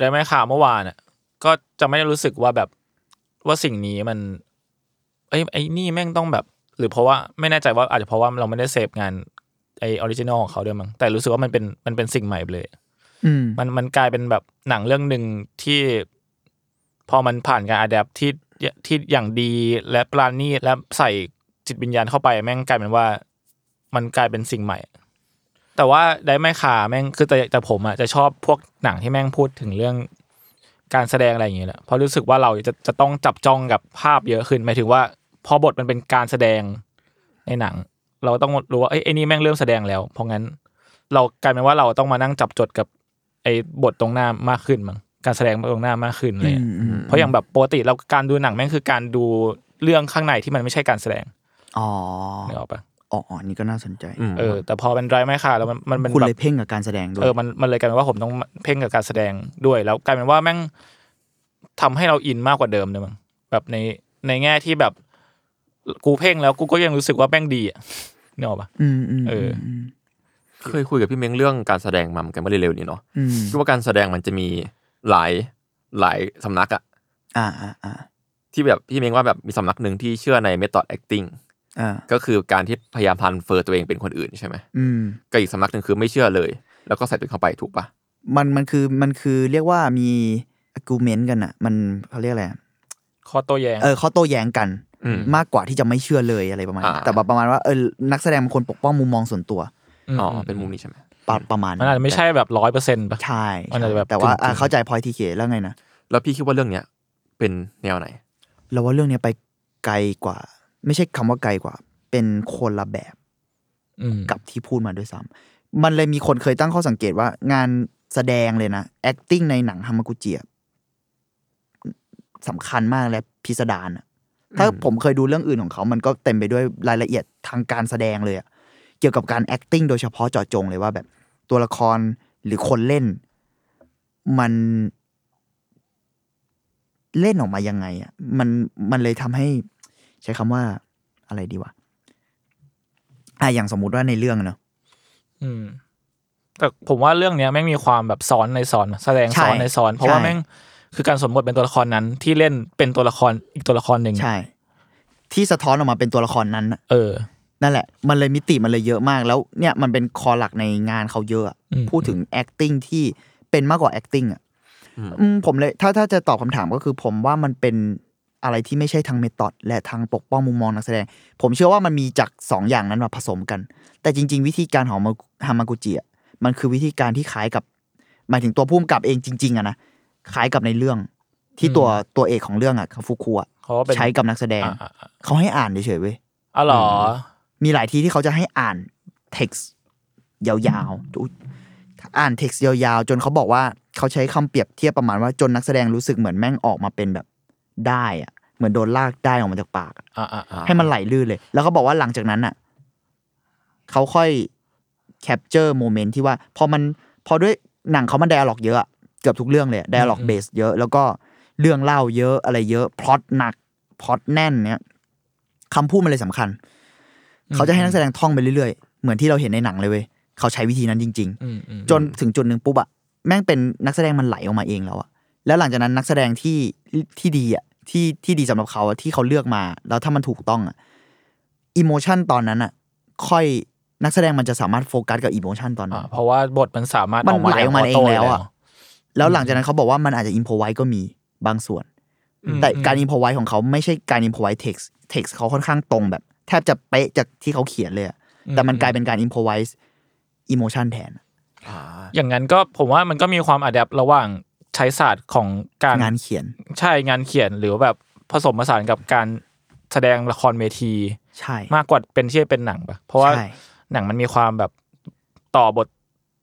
[0.00, 0.96] ได้ไหมข่าวเมื่อวานอะ
[1.44, 2.68] ก็จะไม่ได้รู้สึกว่าแบบ
[3.46, 4.18] ว่าสิ่งนี้มัน
[5.30, 6.44] ไอ้ยไอ้นี่แม่งต้องแบบ
[6.78, 9.12] หรือเพราะว่าไม่แน่ใจว่าอาจจะเพราะว่าเราไม่ได้เสพงาน
[9.80, 12.66] ไอ original ของเขาด้วยมั้งแต่รู้สึกว่ามันเป็นมันเป็นสิ่งใหม่ไปเลย
[13.24, 15.22] อืมมันมันกลายเป็นแบบหนังเรื่องหนึ่ง
[15.62, 15.80] ที่
[17.10, 18.30] พอมันผ่านการ adapt ที่
[18.86, 19.52] ที่อย่างดี
[19.90, 21.10] และประณีตและใส่
[21.66, 23.06] จิตวิญญาณเข้าไปแม่งกลายเป็นว่า
[23.94, 24.78] มันกลายเป็นสิ่งใหม่
[25.80, 29.94] แต่ว่าได้ไม่ขาแม่งคือแต่แต่ผมอะจะชอบพวกหนังที่แม่งพูดถึงเรื่อง
[30.94, 35.00] การแสดงอะไรอย่างเงี้ยแหละเพราะรู้สึกว่าเราจะจะต้องจับจ้องกับภาพเยอะขึ้นหมายถึงว่า
[35.46, 36.60] พอบทมันเป็นการแสดง
[37.46, 37.74] ในหนัง
[38.24, 40.42] เราต้องรู้ว่าเอ้ยไอ้นี่แม่งเริ่มแสดงแล้ว เพราะงั้น
[41.14, 42.86] เรากลายเป็นว่าเราต้องมานั่งจับจดกับ
[43.42, 49.24] ไอ้บทตรงหน้ามากขึ้นมั้งการแสดงตรงหน้ามากขึ้นอะไรเลยอืมอืมเพราะอย่างแบบปกติเราการดูหนังแม่งคือการดู
[49.82, 51.24] เรื่องข้างในที่มันไม่ใช่การแสดง
[51.78, 51.88] อ๋อ
[52.48, 52.80] นึกออกปะ
[53.12, 58.32] อ๋ออ๋อนี่ก็น่าสนใจอืมเออแต่พอเป็นไรไม่ค่ะแล้วมันมันเป็นคุณแบเลยบเพ่งกับการแสดงด้วยเออมันมันเลยกลายเป็นว่าผมต้อง
[58.64, 59.32] เพ่งกับการแสดง
[59.66, 60.58] ด้วย แล้วกลายเป็นว่าแม่ง
[61.80, 63.14] ทำให้เราอินมากกว่าเดิมเลยมั้ง
[63.50, 63.76] แบบใน
[64.26, 64.92] ในแง่ที่แบบ
[66.04, 67.78] กูเพ่งแล้วกูก็ยังรู้สึกว่าแม่งดีอะ
[68.38, 69.82] นึกออกปะอืมอืมเอออืม
[70.66, 74.46] เคยคุยกับพี่เม้งเรื่องการแสดงมาเหมือนกันเมื่อเร็วๆนี้เนาะอืมคิดว่าการแสดงมันจะมี
[75.10, 75.32] หลาย
[76.00, 76.82] หลายสำนักอะ
[77.38, 77.92] อ่าอ่าอ่า
[78.52, 81.49] ที่แบบพี่เมงว่าแบบมีสำนักหนึ่งที่เชื่อใน method acting อ่า
[82.12, 85.00] ก็คือการที่พยายามพันเฟอร์ตัวเองเป็นคนอื่นใช่ไหมอืม
[85.32, 86.50] ก็อีกสำนักหนึ่งคือไม่เชื่อเลย
[86.88, 87.84] แล้วก็ใส่ตัวเองเข้าไปถูกปะ
[88.36, 90.10] มันมันคือมันคือเรียกว่ามี
[90.76, 91.74] argument กันอะมัน
[92.10, 92.58] เขาเรียกอะไรอะ
[93.30, 94.68] ข้อโต้แย้งเออข้อโต้แย้งกัน
[95.04, 97.76] อืมมากกว่าที่จะไม่เชื่อเลยอะไรประมาณนั้นอ่าแต่แบบประมาณว่าเออ
[98.12, 99.60] นักแสดงบางคนปกป้องมุมมองส่วนตัว
[100.20, 100.96] อ๋อเป็นมุมนี้ใช่ไหม
[101.28, 105.74] ประประมาณมันอาจจะไม่ใช่แบบร้อยเปอร์เซ็นต์ป่ะใช่มันอาจจะแบบแต่ว่ากึ่งๆอะเข้าใจพอยทีเคแล้วไงนะ
[106.10, 106.84] แล้วพี่คิดว่าเรื่องเนี้ย
[107.38, 107.52] เป็น
[107.82, 108.06] แนวไหน
[108.72, 109.28] เราว่าเรื่องเนี้ยไป
[109.86, 110.38] ไกลกว่า
[110.86, 111.74] ไม่ใช่คำว่าไกลกว่า
[112.10, 113.14] เป็นคนละแบบ
[114.02, 117.68] อืมกับที่พูดมาด้วยซ้ำมันเลยมีคนเคยตั้งข้อสังเกตว่างาน
[118.14, 120.46] แสดงเลยนะ acting ในหนังฮามากุจิอะ
[122.48, 124.04] สำคัญมากและพิสดารอะ
[124.58, 128.46] ถ้าผมเคยดูเรื่องอื่นของเขา มันก็เต็มไปด้วยรายละเอียดทางการแสดงเลยอะ
[129.00, 131.06] เกี่ยวกับการ acting โดยเฉพาะเจาะจงเลยว่าแบบ
[131.50, 131.98] ตัวละคร
[132.44, 133.04] หรือคนเล่น
[134.38, 134.52] มัน
[137.20, 138.48] เล่นออกมายังไงอะมัน
[138.90, 139.48] มันเลยทำให้
[140.22, 140.62] ใช้คำว่า
[141.28, 141.70] อะไรดีวะ
[143.40, 144.58] อะอย่างสมมุติว่าในเรื่องอะเนอะ
[145.42, 145.62] อืม
[146.58, 150.38] แต่ผมว่าเรื่องเนี้ยแม่งมีความแบบซ้อนในซ้อนแสดงใช่ซ้อนในซ้อน เพราะว่าใช่แม่ง
[150.94, 154.34] คือการสมบทเป็นตัวละครนั้น ที่เล่นเป็นตัวละครอีกตัวละครหนึ่งใช่
[155.32, 157.10] ที่สะท้อนออกมาเป็นตัวละครนั้นน่ะเออ
[157.62, 163.04] นั่นแหละ มันเลยมิติมันเลยเยอะมากแล้วเนี่ยมันเป็นคอหลักในงานเขาเยอะอะอืมพูดถึง acting ที่
[163.50, 164.40] เป็นมากกว่า acting อะ
[165.20, 167.76] อืมผมเลย ถ้าถ้าจะตอบคำถามก็คือผมว่ามันเป็น
[168.44, 171.04] อะไรที่ไม่ใช่ทางเมธอดและทางปกป้องมุมมองนักแสดง
[171.42, 173.60] ผมเชื่อว่ามันมีจากสองอย่างนั้นมาผสมกัน
[174.02, 175.00] แต่จริง ๆ วิธีการของ
[175.46, 176.06] ฮามากุจิอะ
[176.44, 177.64] มันคือวิธีการที่คล้ายกับ
[178.30, 179.76] หมายถึงตัวผู้กำกับเองจริง ๆอะนะ
[180.32, 180.98] คล้ายกับในเรื่อง
[181.58, 186.16] ที่ตัวตัวเอกของเรื่องอะคาฟุคุอะเขาก็เป็นใช้กับนักแสดงอ่าอ่าอ่าเขาให้อ่านเฉยๆเว้ย
[186.56, 186.84] อ๋อเหรอ
[187.64, 188.76] มีหลายทีที่เขาจะให้อ่าน
[189.36, 189.62] text
[190.48, 190.56] ยา
[190.88, 191.32] วๆอุ๊ย
[192.18, 193.62] อ่าน text ยาวๆ จนเขาบอกว่า
[193.96, 197.26] เขาใช้คำเปรียบเทียบประมาณว่าจนนักแสดงรู้สึกเหมือนแม่งออกมาเป็นแบบ
[197.88, 202.54] ได้อะเหมือนโดนลากได้ออกมาจากปากอะอ่าอ่าอ่าให้มันไหลลื่นเลย แล้วเขาบอกว่าหลังจากนั้นอะ
[203.90, 204.30] เขาค่อย
[205.26, 206.82] capture moment ที่ว่าพอมัน
[207.26, 207.54] พอด้วย
[207.92, 208.88] หนังเขามัน dialog เยอะอะ
[209.22, 211.02] เกือบทุกเรื่องเลย dialog base เยอะ แล้วก็
[211.60, 213.54] เรื่องเล่าเยอะอะไรเยอะพล็อตหนัก
[214.02, 214.82] พล็อตแน่นเนี่ย
[215.74, 216.48] คำพูดมันเลยสำคัญ
[217.54, 220.04] เขาจะให้นักแสดงท่องไปเรื่อยๆ เหมือนที่เราเห็นในหนังเลยเว้ย
[220.38, 222.88] เขาใช้วิธีนั้นจริงๆอืมอืมจนถึงจุดหนึ่งปุ๊บอะ
[223.26, 225.08] แม่งเป็นนักแสดงมันไหลออกมาเองแล้วอะ
[225.46, 226.58] แล้วหลังจากนั้นนักแสดงที่
[227.18, 230.76] ที่ดีอะ ที่ที่ดีสำหรับเขาอะที่เขาเลือกมา แล้วถ้ามันถูกต้องอะ
[231.78, 232.72] emotion ตอนนั้นอะ
[233.28, 233.44] ค่อย
[234.04, 238.46] นักแสดงมันจะสามารถโฟกัสกับ emotion ตอนนั้อ่าเพราะว่าบทมันสามารถมันออกมาไหลออกมาเอง auto แล้วอะได้
[239.16, 241.02] แล้วหลังจากนั้นเขาบอกว่ามันอาจจะ improvise ก็มี
[241.46, 241.84] บางส่วน
[242.46, 248.16] อืมแต่อืมการ improvise ของเขาไม่ใช่การ improvise text text เขาค่อนข้างตรงแบบ แทบจะเป๊ะจากที่เขาเขียนเลยอะ
[248.52, 251.12] แต่มันกลายเป็นการ improvise emotion แทน
[252.14, 254.28] อย่างนั้นก็ผมว่ามันก็มีความ adapt ระหว่าง
[254.74, 255.48] ใช้ศาสตร์ของ
[255.84, 256.44] การงานเขียน
[256.78, 257.96] ใช่งานเขียนหรือว่าแบบ
[258.32, 259.26] ผสมผสานกับการ
[259.92, 260.92] แสดงละครเวที
[261.40, 263.46] ใช่ มากกว่าเป็นที่เป็นหนังปะเพราะว่าใช่
[263.92, 264.70] หนังมันมีความแบบ
[265.56, 265.88] ต่อบท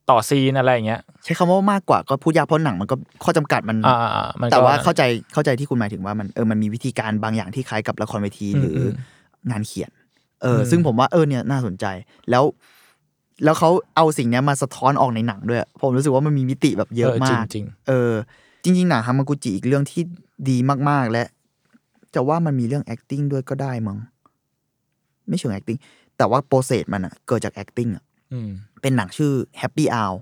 [0.10, 8.92] ต่อซีนอะไรอย่างเงี้ย ใช้คำว่ามากกว่าก็พูดยากเพราะหนังมันก็ข้อจำกัดมันอ่าอ่ามันก็แต่ว่าเข้าใจเข้าใจที่คุณหมายถึงว่ามันเออมันมีวิธีการบางอย่างที่คล้ายกับละครเวทีอืมหรืออม
[9.52, 9.92] งานเขียน
[10.42, 11.86] เอออมซึ่งผมว่าเออเนี่ยน่าสนใจ
[12.30, 12.44] แล้ว
[13.44, 18.14] แล้วเขาเอาสิ่งเนี้ยมาสะท้อนออกในหนังด้วย ผมรู้สึกว่ามันมีมิติแบบเยอะมากจริงเออ
[18.64, 20.02] จริงๆหนังฮามากุจิอีกเรื่องที่
[20.50, 20.58] ดี
[20.90, 21.24] มากๆและ
[22.16, 23.98] จะว่ามันมีเรื่อง acting ด้วยก็ได้มั้ง
[25.28, 25.80] ไม่เชิง acting
[26.18, 28.50] แต่ว่า process มันอะเกิดจาก acting อะๆอืม
[28.82, 30.16] เป็นหนังชื่อ Happy Hour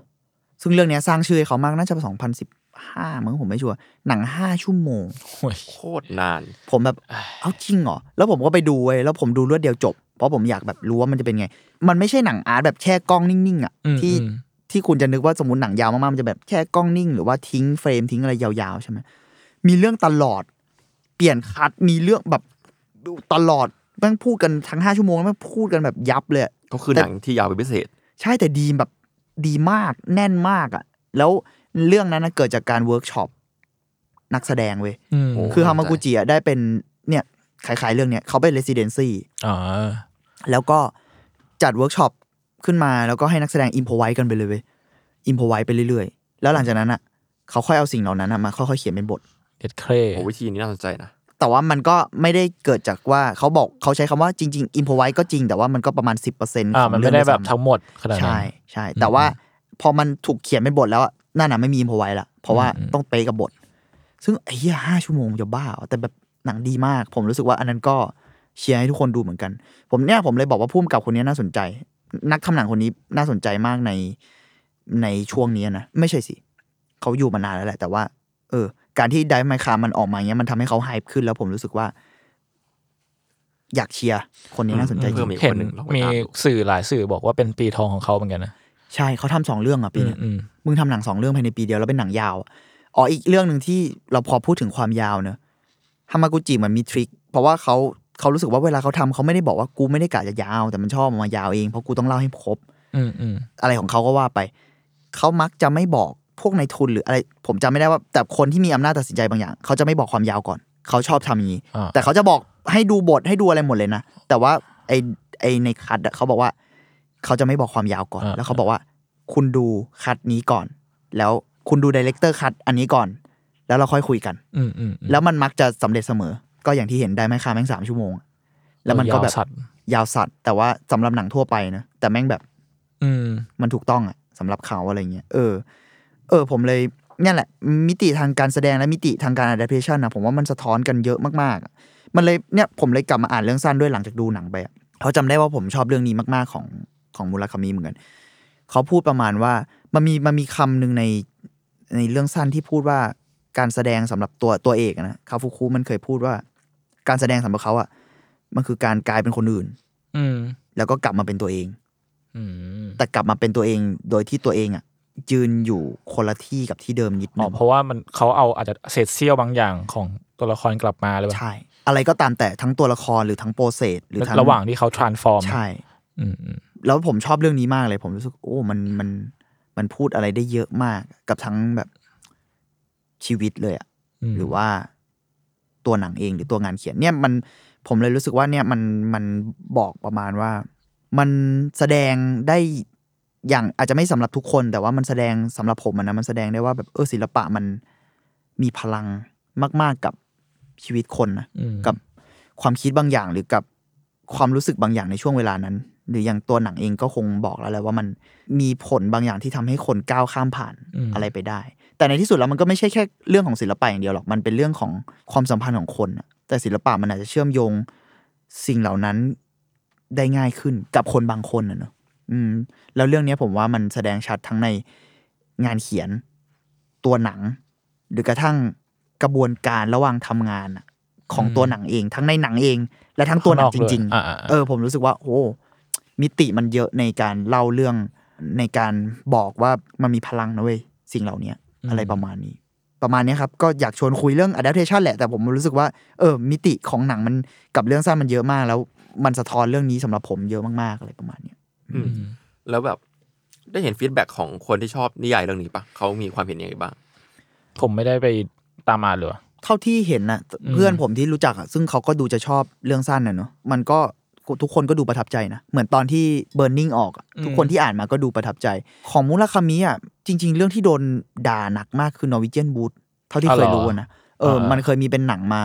[0.62, 2.48] ซึ่งเรื่องเนี้ยสร้างชื่อให้เขามากน่าจะสองพันสิบ
[2.90, 5.04] ห้ามั้งผมไม่ชัวร์หนังห้าชั่วโมง
[5.38, 6.96] โอ้ยโคตรนาน ผมแบบ
[7.40, 11.46] เอาจริงเหรอ แล้วผมก็ไปดูเว้ยแล้วผมดูรวดเดียวจบ เพราะผมอยากแบบรู้ว่ามันจะเป็นไง
[11.88, 14.34] มันไม่ใช่หนังอาร์ตแบบแช่กล้องนิ่งๆอะอืมที่อืม
[14.70, 18.98] ที่คุณจะนึกว่าสมมติหนังยาวมากๆมันจะแบบแช่กล้องนิ่ง หรือว่าทิ้งเฟรมทิ้งอะไรยาวๆใช่ไหม
[19.66, 20.42] มีเรื่องตลอด
[21.16, 22.42] เปลี่ยน cut มีเรื่องแบบ
[23.06, 23.66] ดูตลอด
[23.98, 27.86] แม่งพูดกันทั้งห้าชั่วโมงแม่งพูดกันแบบยับเลยอะก็คือหนังที่ยาวเป็นพิเศษ
[28.20, 28.90] ใช่แต่ดีแบบ
[29.46, 30.84] ดีมากแน่นมากอะ
[31.18, 31.30] แล้ว
[31.88, 33.28] เรื่องนั้นนะเกิดจากการเวิร์กช็อป
[34.34, 36.95] นักแสดงเว้ยอืมโอ้คือฮามากุจิอะได้เป็นเนี่ย
[37.66, 39.08] คล้ายๆเรื่องเนี้ยเขาเป็น residency
[39.46, 39.54] อ๋อ
[40.50, 40.78] แล้วก็
[41.62, 42.12] จัดเวิร์กช็อป
[42.64, 44.62] ขึ้นมาแล้วก็ให้นักแสดง improvise กันไปเลยเว้ย
[45.28, 47.00] improvise ไปเรื่อยๆ แล้วหลังจากนั้นอะ
[47.50, 49.20] เขาค่อยเอาสิ่งเหล่านั้นอะมาค่อยๆเขียนเป็นบท
[49.58, 58.38] เด็ดเครโอ้วิธีนี้น่าสนใจนะแต่ว่ามันก็ไม่ได้เกิดจากว่าเขาบอกเขาใช้คำว่าจริงๆอิมพอไว้ก็จริงแต่ว่ามันก็ประมาณ 10%ของอ่ามันเรื่ไม่องได้แบบวยซ้ำทั้งหมดขนาดนั้นใช่
[58.72, 59.24] ใช่แต่ว่า
[59.80, 63.50] พอมันถูกเขียนเป็นบทแล้วอะนั่นน่ะไม่มีอิมพอไว้ละเพราะว่าอืมต้องเป๊ะกับบท
[64.24, 66.12] ซึ่งไอ้เหี้ยห้าชั่วโมงจะบ้าเหรอแต่แบบ
[66.46, 67.96] หนังดีมาก ผมรู้สึกว่าอันนั้นก็
[68.58, 69.50] เชียร์ให้ทุกคนดูเหมือนกัน
[69.90, 71.58] ผมเนี่ยผมเลยบอกว่าพุ่มกับคนนี้น่าสนใจ
[72.32, 73.92] นักทำหนังคนนี้น่าสนใจมากใน
[75.02, 76.34] ในช่วงนี้นะไม่ใช่สิ
[77.00, 78.02] เขาอยู่มานานแล้วแหละ แต่ว่า
[78.50, 78.66] เออ
[78.98, 81.86] การที่ไดไมคามันออกมาเงี้ยมันทำให้เขาไฮป์ขึ้นแล้วผมรู้สึกว่า
[83.76, 84.20] อยากเชียร์
[84.56, 88.52] คนนี้น่าสนใจจเพิ่ริมงอีกเห็คนนหนึ่งลองไปมีตามดูสื่อหลายสื่อบอกว่าเป็นปีทองของเขาเหมือนกันนะ
[88.94, 92.48] ใช่เขาทำสองเรื่องอะปีอืมเนี้ยอืมมึงทำหนังสองเรื่องภายในปีเดียวแล้วเป็นหนังยาวอะ
[92.96, 93.80] อ๋ออีกเรื่องหนึ่งที่
[94.12, 95.36] เราพอพูดถึงความยาวเนอะ
[96.12, 97.76] ฮามากุจิเหมือนมีทริคเพราะว่าเขา
[98.20, 102.58] เขารู้สึกว่าเวลาเขาทำเขาไม่ได้บอกว่ากูไม่ได้กะจะยาว แต่มันชอบมันมายาวเองเพราะกูต้องเล่าให้ครบ
[102.96, 104.40] อืมอืมอะไรของเขาก็ว่าไป
[105.16, 107.16] เขามักจะไม่บอกพวกนายทุนหรืออะไร
[107.46, 112.40] ผมจำไม่ได้ว่า แต่คนที่มีอำนาจตัดสินใจบางอย่าง เขาจะไม่บอกความยาวก่อน เขาชอบทำอย่างนี้อ่าแต่เขาจะบอก
[112.72, 114.52] ให้ดูบทให้ดูอะไรหมดเลยนะ แต่ว่า
[114.88, 114.92] ไอ
[115.40, 116.50] ไอใน cut อะเขาบอกว่า
[117.24, 118.78] เขาจะไม่บอกความยาวก่อน แล้วเขาบอกว่า
[119.32, 119.66] คุณดู
[120.04, 120.66] cut นี้ก่อน
[121.16, 121.32] แล้ว
[121.68, 123.08] คุณดู director cut อันนี้ก่อน
[123.68, 126.32] แล้วเราค่อยคุยกัน อืมอืมอืมแล้วมันมักจะสำเร็จเสมอ
[126.66, 128.12] ก็อย่างที่เห็นได้ไหมคะแม่งสามชั่วโมง
[128.84, 129.54] แล้วมันก็แบบยาวสัตว์
[129.94, 132.42] ยาวสัตว์แต่ว่าสำหรับหนังทั่วไปนะแต่แม่งแบบ
[133.02, 133.26] อืม
[133.60, 135.52] มันถูกต้องอะสำหรับเขาอะไรเงี้ยเออ
[136.30, 136.80] เออ ผมเลย
[137.22, 137.48] เนี่ยแหละ
[137.88, 141.72] มิติทางการแสดงและมิติทางการ adaptation นะผมว่ามันสะท้อนกันเยอะมากๆอะ
[142.16, 146.66] มันเลยเนี่ยผมเลยกลับมาอ่านเรื่องสั้นด้วยหลังจากดูหนังไปอะเพราะจำได้ว่าผมชอบเรื่องนี้มากๆของ
[147.16, 147.96] ของมูราคามิเหมือนกัน
[148.70, 149.52] เขาพูดประมาณว่า
[149.94, 151.04] มันมีมันมีคำหนึ่งใน
[151.96, 152.98] ในเรื่องสั้นที่พูดว่า
[153.58, 156.34] การแสดงสำหรับตัวตัวเอกอะนะคาฟุคุมันเคยพูดว่า
[157.08, 157.88] การแสดงสำหรับเขาอะ
[158.56, 159.66] มันคือการกลายเป็นคนอื่น
[160.16, 160.36] อืม
[160.76, 161.66] แล้วก็กลับมาเป็นตัวเอง
[162.36, 162.42] อื
[162.84, 164.84] มแต่กลับมาเป็นตัวเองโดยที่ตัวเองอะ
[165.32, 165.82] ยืนอยู่
[166.14, 170.06] คนละที่กับที่เดิมนิดอ๋นึองเพราะว่ามันเขาเอาอาจจะเศษเสี้ยวบางอย่างของ
[170.38, 171.52] ตัวละครกลับมาเลยใช่
[171.86, 175.66] อะไรก็ตามแต่ทั้งตัวละครหรือทั้งโปรเซสหรือทั้งระหว่างที่เขา transform ใช่
[176.20, 179.08] อืมอืมแล้วผมชอบเรื่องนี้มากเลย ผมรู้สึกโอ้มันมัน
[179.76, 181.88] มันพูดอะไรได้เยอะมากกับทั้งแบบ
[183.24, 183.86] ชีวิตเลยอะ
[184.32, 184.66] มหรือว่า
[185.86, 187.32] ตัวหนังเองหรือตัวงานเขียนเนี่ยมัน
[187.88, 188.80] ผมเลยรู้สึกว่าเนี่ยมัน
[189.14, 189.24] มัน
[189.78, 190.50] บอกประมาณว่า
[191.18, 191.28] มัน
[191.78, 192.14] แสดง
[192.48, 192.58] ได้
[193.48, 197.64] อย่างอาจจะไม่สำหรับทุกคน แต่ว่ามันแสดงสำหรับผมอะนะมันแสดงได้ว่าแบบเออศิลปะมัน
[198.62, 199.06] มีพลัง
[199.80, 200.14] มาก ๆกับ
[200.84, 201.94] ชีวิตคนนะอืมกับ
[202.60, 203.62] ความคิดบางอย่างหรือกับ
[204.34, 205.76] ความรู้สึกบางอย่างในช่วงเวลานั้น
[206.10, 208.06] หรืออย่างตัวหนังเองก็คงบอกแล้วแหละว่ามัน
[208.60, 211.60] มีผลบางอย่างที่ทำให้คนก้าวข้ามผ่านอืมอะไรไปได้
[211.96, 214.90] แต่ในที่สุดแล้วมันก็ไม่ใช่แค่เรื่องของศิลปะอย่างเดียวหรอกมันเป็นเรื่องของ
[215.32, 217.72] ความสัมพันธ์ของคนน่ะแต่ศิลปะมันอาจจะเชื่อมโยง
[218.66, 219.16] สิ่งเหล่านั้น
[220.16, 221.92] ได้ง่ายขึ้นกับคนบางคนนะเนอะ
[222.30, 222.50] อืม
[222.96, 224.68] แล้วเรื่องเนี้ยผมว่ามันแสดงชัดทั้งใน
[225.64, 226.08] งานเขียน
[227.04, 227.40] ตัวหนัง
[228.12, 228.56] หรือกระทั่ง
[229.22, 230.84] กระบวนการระหว่างทำงานน่ะ
[231.34, 232.78] ของตัวหนังเอง ทั้งในหนังเอง
[233.16, 235.38] และทั้งตัวหนังจริงข้างนอกด้วยอ่าๆๆเออ ผมรู้สึกว่า โอ้
[236.22, 237.96] มิติมันเยอะในการเล่าเรื่อง
[238.58, 238.92] ในการ
[239.34, 239.70] บอกว่า
[240.02, 240.80] มันมีพลังนะเว้ย
[241.12, 241.52] สิ่งเหล่านี้
[241.88, 242.54] อะไรประมาณนี้
[243.02, 245.86] ประมาณเนี้ยครับ ก็อยากชวนคุยเรื่อง adaptation แหละ แต่ผมรู้สึกว่า
[246.20, 247.34] เออมิติของหนังมัน
[247.76, 248.78] กับเรื่องสั้นมันเยอะมาก แล้ว
[249.24, 251.58] มันสะท้อนเรื่องนี้สำหรับผมเยอะมากๆอะไรประมาณเนี้ย
[251.94, 252.08] อืม
[252.70, 252.98] แล้วแบบ
[253.72, 256.92] ได้เห็น feedback ของคนที่ชอบนิยายเรื่องนี้ปะเขามีความเห็นยังไงบ้าง
[257.80, 258.26] ผมไม่ได้ไป
[258.88, 263.98] ตามอ่านเลยว่ะเท่าที่เห็นนะอืมเพื่อนผมที่รู้จักอะซึ่งเขาก็ดูจะชอบเรื่องสั้นนะเนอะมันก็
[264.62, 266.24] ทุกคนก็ดูประทับใจนะ เหมือนตอนที่
[266.58, 268.68] Burning ออกอะทุกคนที่อ่านมาก็ดูประทับใจ
[269.10, 271.02] ของมุราคามิอะจริง ๆ เรื่องที่โดน
[271.48, 272.92] ด่าหนักมากคือ Norwegian Wood
[273.28, 274.08] เท่าที่เคยรู้อะนะ
[274.40, 275.60] เออ มันเคยมีเป็นหนังมา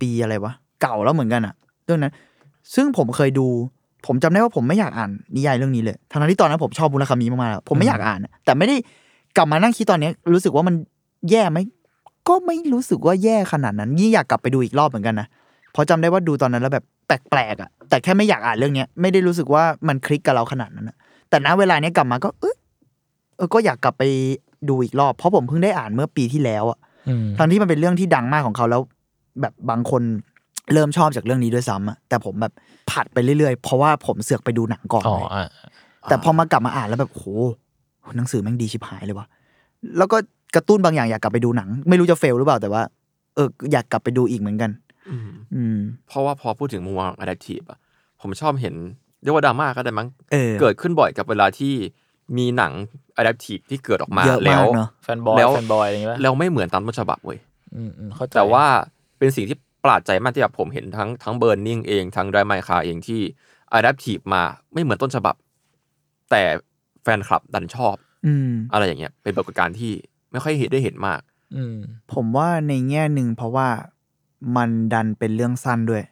[0.00, 0.52] ปีอะไรวะ
[0.82, 2.12] เก่าแล้วเหมือนกันอะเรื่องนั้น
[2.74, 3.46] ซึ่งผมเคยดู
[4.06, 8.76] ผมจำได้ว่าผมไม่อยากอ่านนิยายเรื่องนี้เลยทั้งๆที่ตอนนั้นผมชอบมุราคามิมากๆแล้วผมไม่อยากอ่านอะแต่ไม่ได้
[9.36, 10.74] กลับมานั่งคิดตอนเนี้ยรู้สึกว่ามัน
[11.30, 11.58] แย่ไหม
[12.28, 15.26] ก็ไม่รู้สึกว่าแย่ขนาดนั้น ยิ่งอยากกลับไปดูอีกรอบเหมือนกันนะ
[15.72, 20.96] เพราะจำได้ว่าดูตอนนั้นแล้วแบบแปลกๆอะ แต่แค่ไม่อยากอ่านเรื่องเนี้ยไม่ได้รู้สึกว่ามันคลิกกับเราขนาดนั้นนะ
[21.30, 22.56] แต่ณเวลาเนี้ยกลับมาก็เออ
[23.36, 24.02] เออก็อยากกลับไป
[24.68, 28.80] ดูอีกรอบ เพราะผมเพิ่งได้อ่านเมื่อปีที่แล้วอะอืมทั้งที่มันเป็นเรื่องที่ดังมากของเขาแล้ว
[29.40, 30.02] แบบบางคน
[30.72, 32.52] เริ่มชอบจากเรื่องนี้ด้วยซ้ำอะแต่ผมแบบ
[32.90, 35.50] ผัดไปเรื่อยๆ เพราะว่าผมเสือกไปดูหนังก่อนอ๋อเลยอะ
[36.08, 37.24] แต่พอมากลับมาอ่านแล้วแบบโห
[38.16, 39.26] หนังสือแม่งดีชิบหายเลยว่ะ
[39.98, 40.16] แล้วก็
[40.54, 42.82] กระตุ้นบางอย่างอยากกลับไปดูหนัง ไม่รู้จะเฟลหรือเปล่าแต่ว่า
[43.34, 44.70] เอออยากกลับไปดูอีกเหมือนกัน
[45.08, 47.78] อืมอืมเพราะว่าพอพูดถึงมุมมอง adaptive อะ
[48.20, 48.74] ผมชอบเห็น
[49.22, 51.74] เรียกว่าดราม่าก็ได้มั้งเออ เกิดขึ้นบ่อยกับเวลาที่
[52.36, 52.72] มีหนัง
[53.20, 57.38] adaptive ที่เกิดออกมาเยอะแล้มาว กเนอะ แฟนบอยแล้ว แฟนบอยอะไรอย่างเงี้ยแล้วไม่เหมือนตามต้นฉบับเว้ย
[57.74, 58.66] อืมอืมเข้าใจแต่ว่า
[59.18, 63.20] เป็นสิ่งที่ประหลาดใจมากที่แบบผมเห็นทั้งทั้งเบิร์นนิ่งเองทั้งไรไมคาเองที่
[63.78, 64.42] adaptive มา
[64.72, 65.34] ไม่เหมือนต้นฉบับ
[66.30, 66.42] แต่
[67.02, 69.92] แฟนคลับดันชอบอืม อะไรอย่างเงี้ยเป็นปรากฏการณ์ที่
[70.30, 71.20] ไม่ค่อยเห็นได้เห็นมาก
[71.56, 71.76] อืม
[72.12, 73.68] ผมว่าในแง่หนึ่งเพราะว่า
[74.56, 76.02] มันดันเป็นเรื่องสั้นด้วย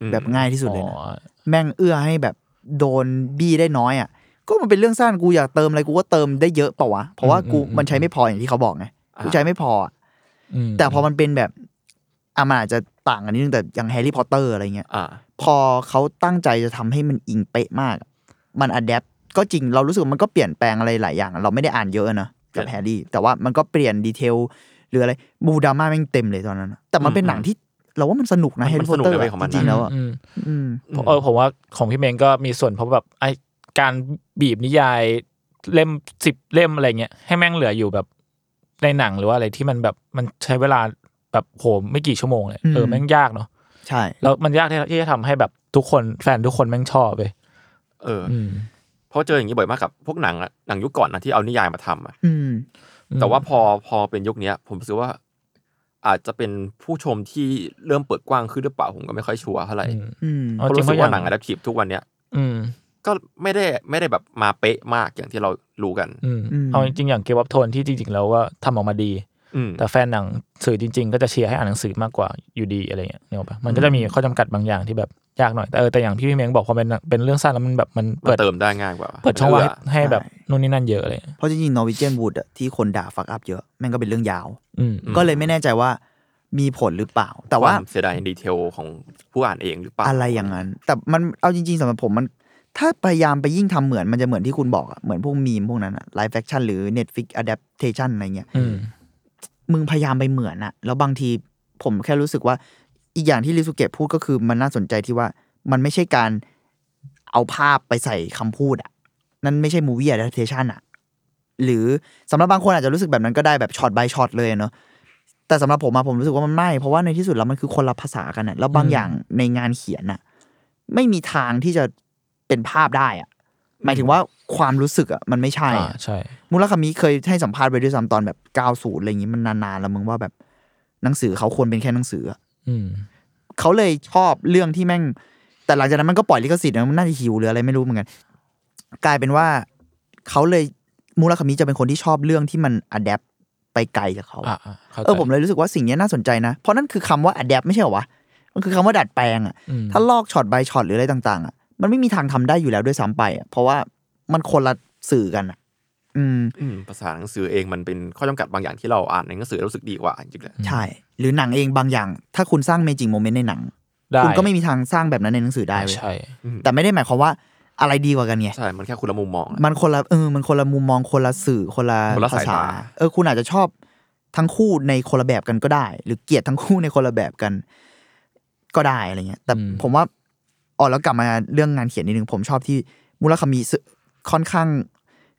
[0.00, 1.10] อืมแบบง่ายที่สุดเลยอ๋นะอ
[1.48, 2.34] แม่งเอื้อให้แบบ
[2.78, 3.06] โดน
[3.38, 4.08] บี้ได้น้อยอะ
[4.48, 8.86] ก็มันเป็นเรื่องสั้นกูอยากเติมอะไรกูก็เติมได้เยอะเปล่าวะเพราะว่ากูมันใช้ไม่พออย่างที่เขาบอกไง
[9.22, 9.92] กูใช้ไม่พออะ
[10.68, 11.50] มแต่พอมันเป็นแบบ
[12.36, 15.04] อะมันอาจจะต่างกันนิดนึงแต่อย่างแฮร์รี่พอตเตอร์อะไรเงี้ยอ่า
[15.42, 15.56] พอ
[15.88, 18.08] เขาตั้งใจจะทำให้มันอิงเป๊ะมากอะ
[18.60, 19.02] มัน adapt
[19.36, 24.36] ก็จริงเรารู้สึกว่ามันก็เปลี่ยนแปลงอะไรหลายอย่าง เราไม่ได้อ่านเยอะนะกับแฮร์รี่แต่ว่ามันก็เปลี่ยน detail ห
[24.92, 25.12] รืออะไร
[25.46, 27.54] กูดราม่าแม่งเต็มเลยตอนนั้นอะแต่มันเป็นหนังที่
[27.96, 30.10] เราว่ามันสนุกนะมันแฮร์รี่พอตเตอร์สนุเตกใน way ของมันจริงๆแล้วอะอืม
[30.48, 30.66] อืม
[31.06, 33.24] เออผมว่าของพี่เมงก็มีส่วนเพราะแบบไอ
[33.80, 33.92] การ
[34.40, 35.02] บีบนิยาย
[35.74, 35.90] เล่ม
[36.24, 38.06] สิบเล่มอะไรเงี้ยให้แม่งเหลืออยู่แบบ
[38.82, 40.80] ในหนังหรือว่าอะไรที่มันแบบมันใช้เวลา
[41.32, 43.46] แบบโหไม่กี่ชั่วโมงเลยเออแม่งยากเนาะ
[43.88, 47.22] ใช่ แล้วมันยากที่ที่จะทำให้แบบทุกคนแฟนทุกคนแม่งชอบไป
[48.04, 48.48] เอออืม
[49.08, 52.50] เพราะเจออย่างนี้บ่อยมากกับพวกหนังอะหนังยุคก่อนนะที่เอานิยายมาทำอะอืม
[53.20, 55.08] แต่ว่าพอพอเป็นยุคเนี้ย ผมรู้สึกว่า
[56.06, 56.50] อาจจะเป็น
[56.82, 57.48] ผู้ชมที่
[57.86, 62.02] เริ่มเปิดกว้างขึ้นหรือเปล่าผมก็ไม่ค่อยชัวร์เท่าไหร่อืมอืมเอาเพราะจริงรู้สึกเพราะว่าอย่างหนังอะดัพทีฟทุกวันเนี้ย
[62.36, 62.56] อืม
[63.06, 65.50] ก็ไม่ได้ไม่ได้แบบมาเป๊ะมากอย่างที่เรา
[65.82, 69.12] รู้กันอืมอืมเอาจริงๆอย่าง Game of Thrones ที่จริงๆแล้วว่าทำออกมาดี
[69.56, 70.26] อืมแต่แฟนหนัง
[70.64, 84.46] สื่อจริง ๆ ก็จะเชียร์ให้อ่านหนังสือมากกว่าอยู่ดีอะไรเงี้ยเนี่ยหรอกปะมันก็จะมีข้อจำกัดบางอย่างที่แบบ ยากหน่อยแต่เออแต่อย่างที่พี่เม้งบอกพอเป็นเป็นเรื่องสั้นแล้วมันแบบมันมันเปิดเติมได้ง่ายกว่า เปิดช่องว่างให้เให้แบบนู่นนี่นั่นเยอะเลย เพราะจริงๆ Norwegian Wood อะที่คนด่า fuck up เยอะแม่งก็เป็นเรื่องยาว
[84.80, 85.90] อืมก็เลยไม่แน่ใจว่า
[86.58, 88.86] มีผลหรือเปล่า แต่ว่าความเสียดาย detail ของ
[89.32, 92.26] ผู้อ่านเองหรือเปล่าอะไรอย่างนั้น แต่มันเอาจริง ๆสำหรับผมมัน
[92.78, 98.74] ถ้าพยายามไปยิ่งทำเหมือนมันจะเหมือนที่คุณบอกอะเหมือนพวกมีมพวกนั้นอะ live action หรือ Netflix adaptation อะไรเงี้ยอืม
[99.72, 101.28] มึงพยายามไปเหมือนอะแล้วบางที
[101.82, 102.54] ผมแค่รู้สึกว่า
[103.16, 105.26] อีกอย่างที่ริวสุเกะพูดก็คือมันน่าสนใจที่ว่า
[105.70, 106.30] มันไม่ใช่การ
[107.32, 108.90] เอาภาพไปใส่คำพูดอะ
[109.44, 110.80] นั่นไม่ใช่ movie adaptation อะ
[111.64, 111.84] หรือ
[112.30, 114.72] สำหรับบางคนอาจจะรู้สึกแบบนั้นก็ได้แบบช็อต by ช็อตเลยเนาะ
[115.48, 119.08] แต่สำหรับผมอะผมรู้สึกว่ามันไม่ เพราะว่าในที่สุดแล้วมันคือคนละภาษากันอะแล้วบางอืมอย่าง
[119.38, 120.20] ในงานเขียนอะ
[120.94, 121.84] ไม่มีทางที่จะ
[122.48, 123.28] เป็นภาพได้อะ
[123.84, 124.18] หมายถึงว่า
[124.56, 126.16] ความรู้สึกอะมันไม่ใช่อ่าอะใช่
[126.52, 130.32] มูลคามิเคยให้สัมภาษณ์ไปด้วยซ้ำตอนแบบ 90อะไรอย่างงี้มันนานๆแล้วมึงว่าแบบ
[131.02, 132.43] หนังสือเขาควรเป็นแค่หนังสืออะอืม
[133.58, 135.02] เขาเลยชอบเรื่องที่แม่ง
[135.66, 138.08] แต่หลังจากนั้นมันก็ปล่อยลิขสิทธิ์นะมันน่าจะหิวหรืออะไรไม่รู้เหมือนกัน
[139.04, 139.46] กลายเป็นว่า
[140.30, 140.64] เขาเลย
[141.20, 143.20] มูราคามิจะเป็นคนที่ชอบเรื่องที่มัน adapt
[143.74, 144.40] ไปไกลจากเขา
[145.04, 148.04] เออผมเลยรู้สึกว่าสิ่งนี้น่าสนใจนะ เพราะนั่นคือคำว่า adapt ไม่ใช่เหรอวะ
[148.54, 149.54] มันคือคำว่าดัดแปลงอะ
[149.92, 153.76] ถ้าลอกช็อต by ช็อตหรืออะไรต่าง ๆอะมันไม่มีทางทำได้อยู่แล้วด้วยซ้ำไป เพราะว่า
[154.32, 154.74] มันคนละ
[155.10, 155.58] สื่อกันอะ
[156.16, 160.82] อืมอืมภาษาหนังสือเองมันเป็นข้อจำกัดบางอย่างที่เราอ่านในหนังสือแล้วรู้สึกดีกว่าจริงๆเลยใช่
[161.18, 163.60] หรือหนังเองบางอย่าง ถ้าคุณสร้าง magic moment ในหนัง
[164.12, 166.12] ได้คุณก็ไม่มีทางสร้างแบบนั้นในหนังสือได้เว้ยใช่
[166.62, 167.30] แต่ไม่ได้หมายความว่า
[167.80, 172.62] อะไรดีกว่ากันไงใช่ มันแค่คนละมุมมองอะมันคนละเออ มันคนละมุมมองคนละสื่อคนละคนละภาษาสายตา
[172.98, 173.66] เออ คุณอาจจะชอบ
[174.36, 177.52] ทั้งคู่ในคนละแบบกันก็ได้ หรือเกลียดทั้งคู่ในคนละแบบกัน
[178.76, 180.04] ก็ได้อะไรเงี้ย แต่อืมผมว่า
[180.78, 182.78] อ๋อแล้วกลับมาเรื่องงานเขียนนิดนึงผมชอบที่
[183.22, 183.76] มูราคามิซึ
[184.30, 184.68] ค่อนข้าง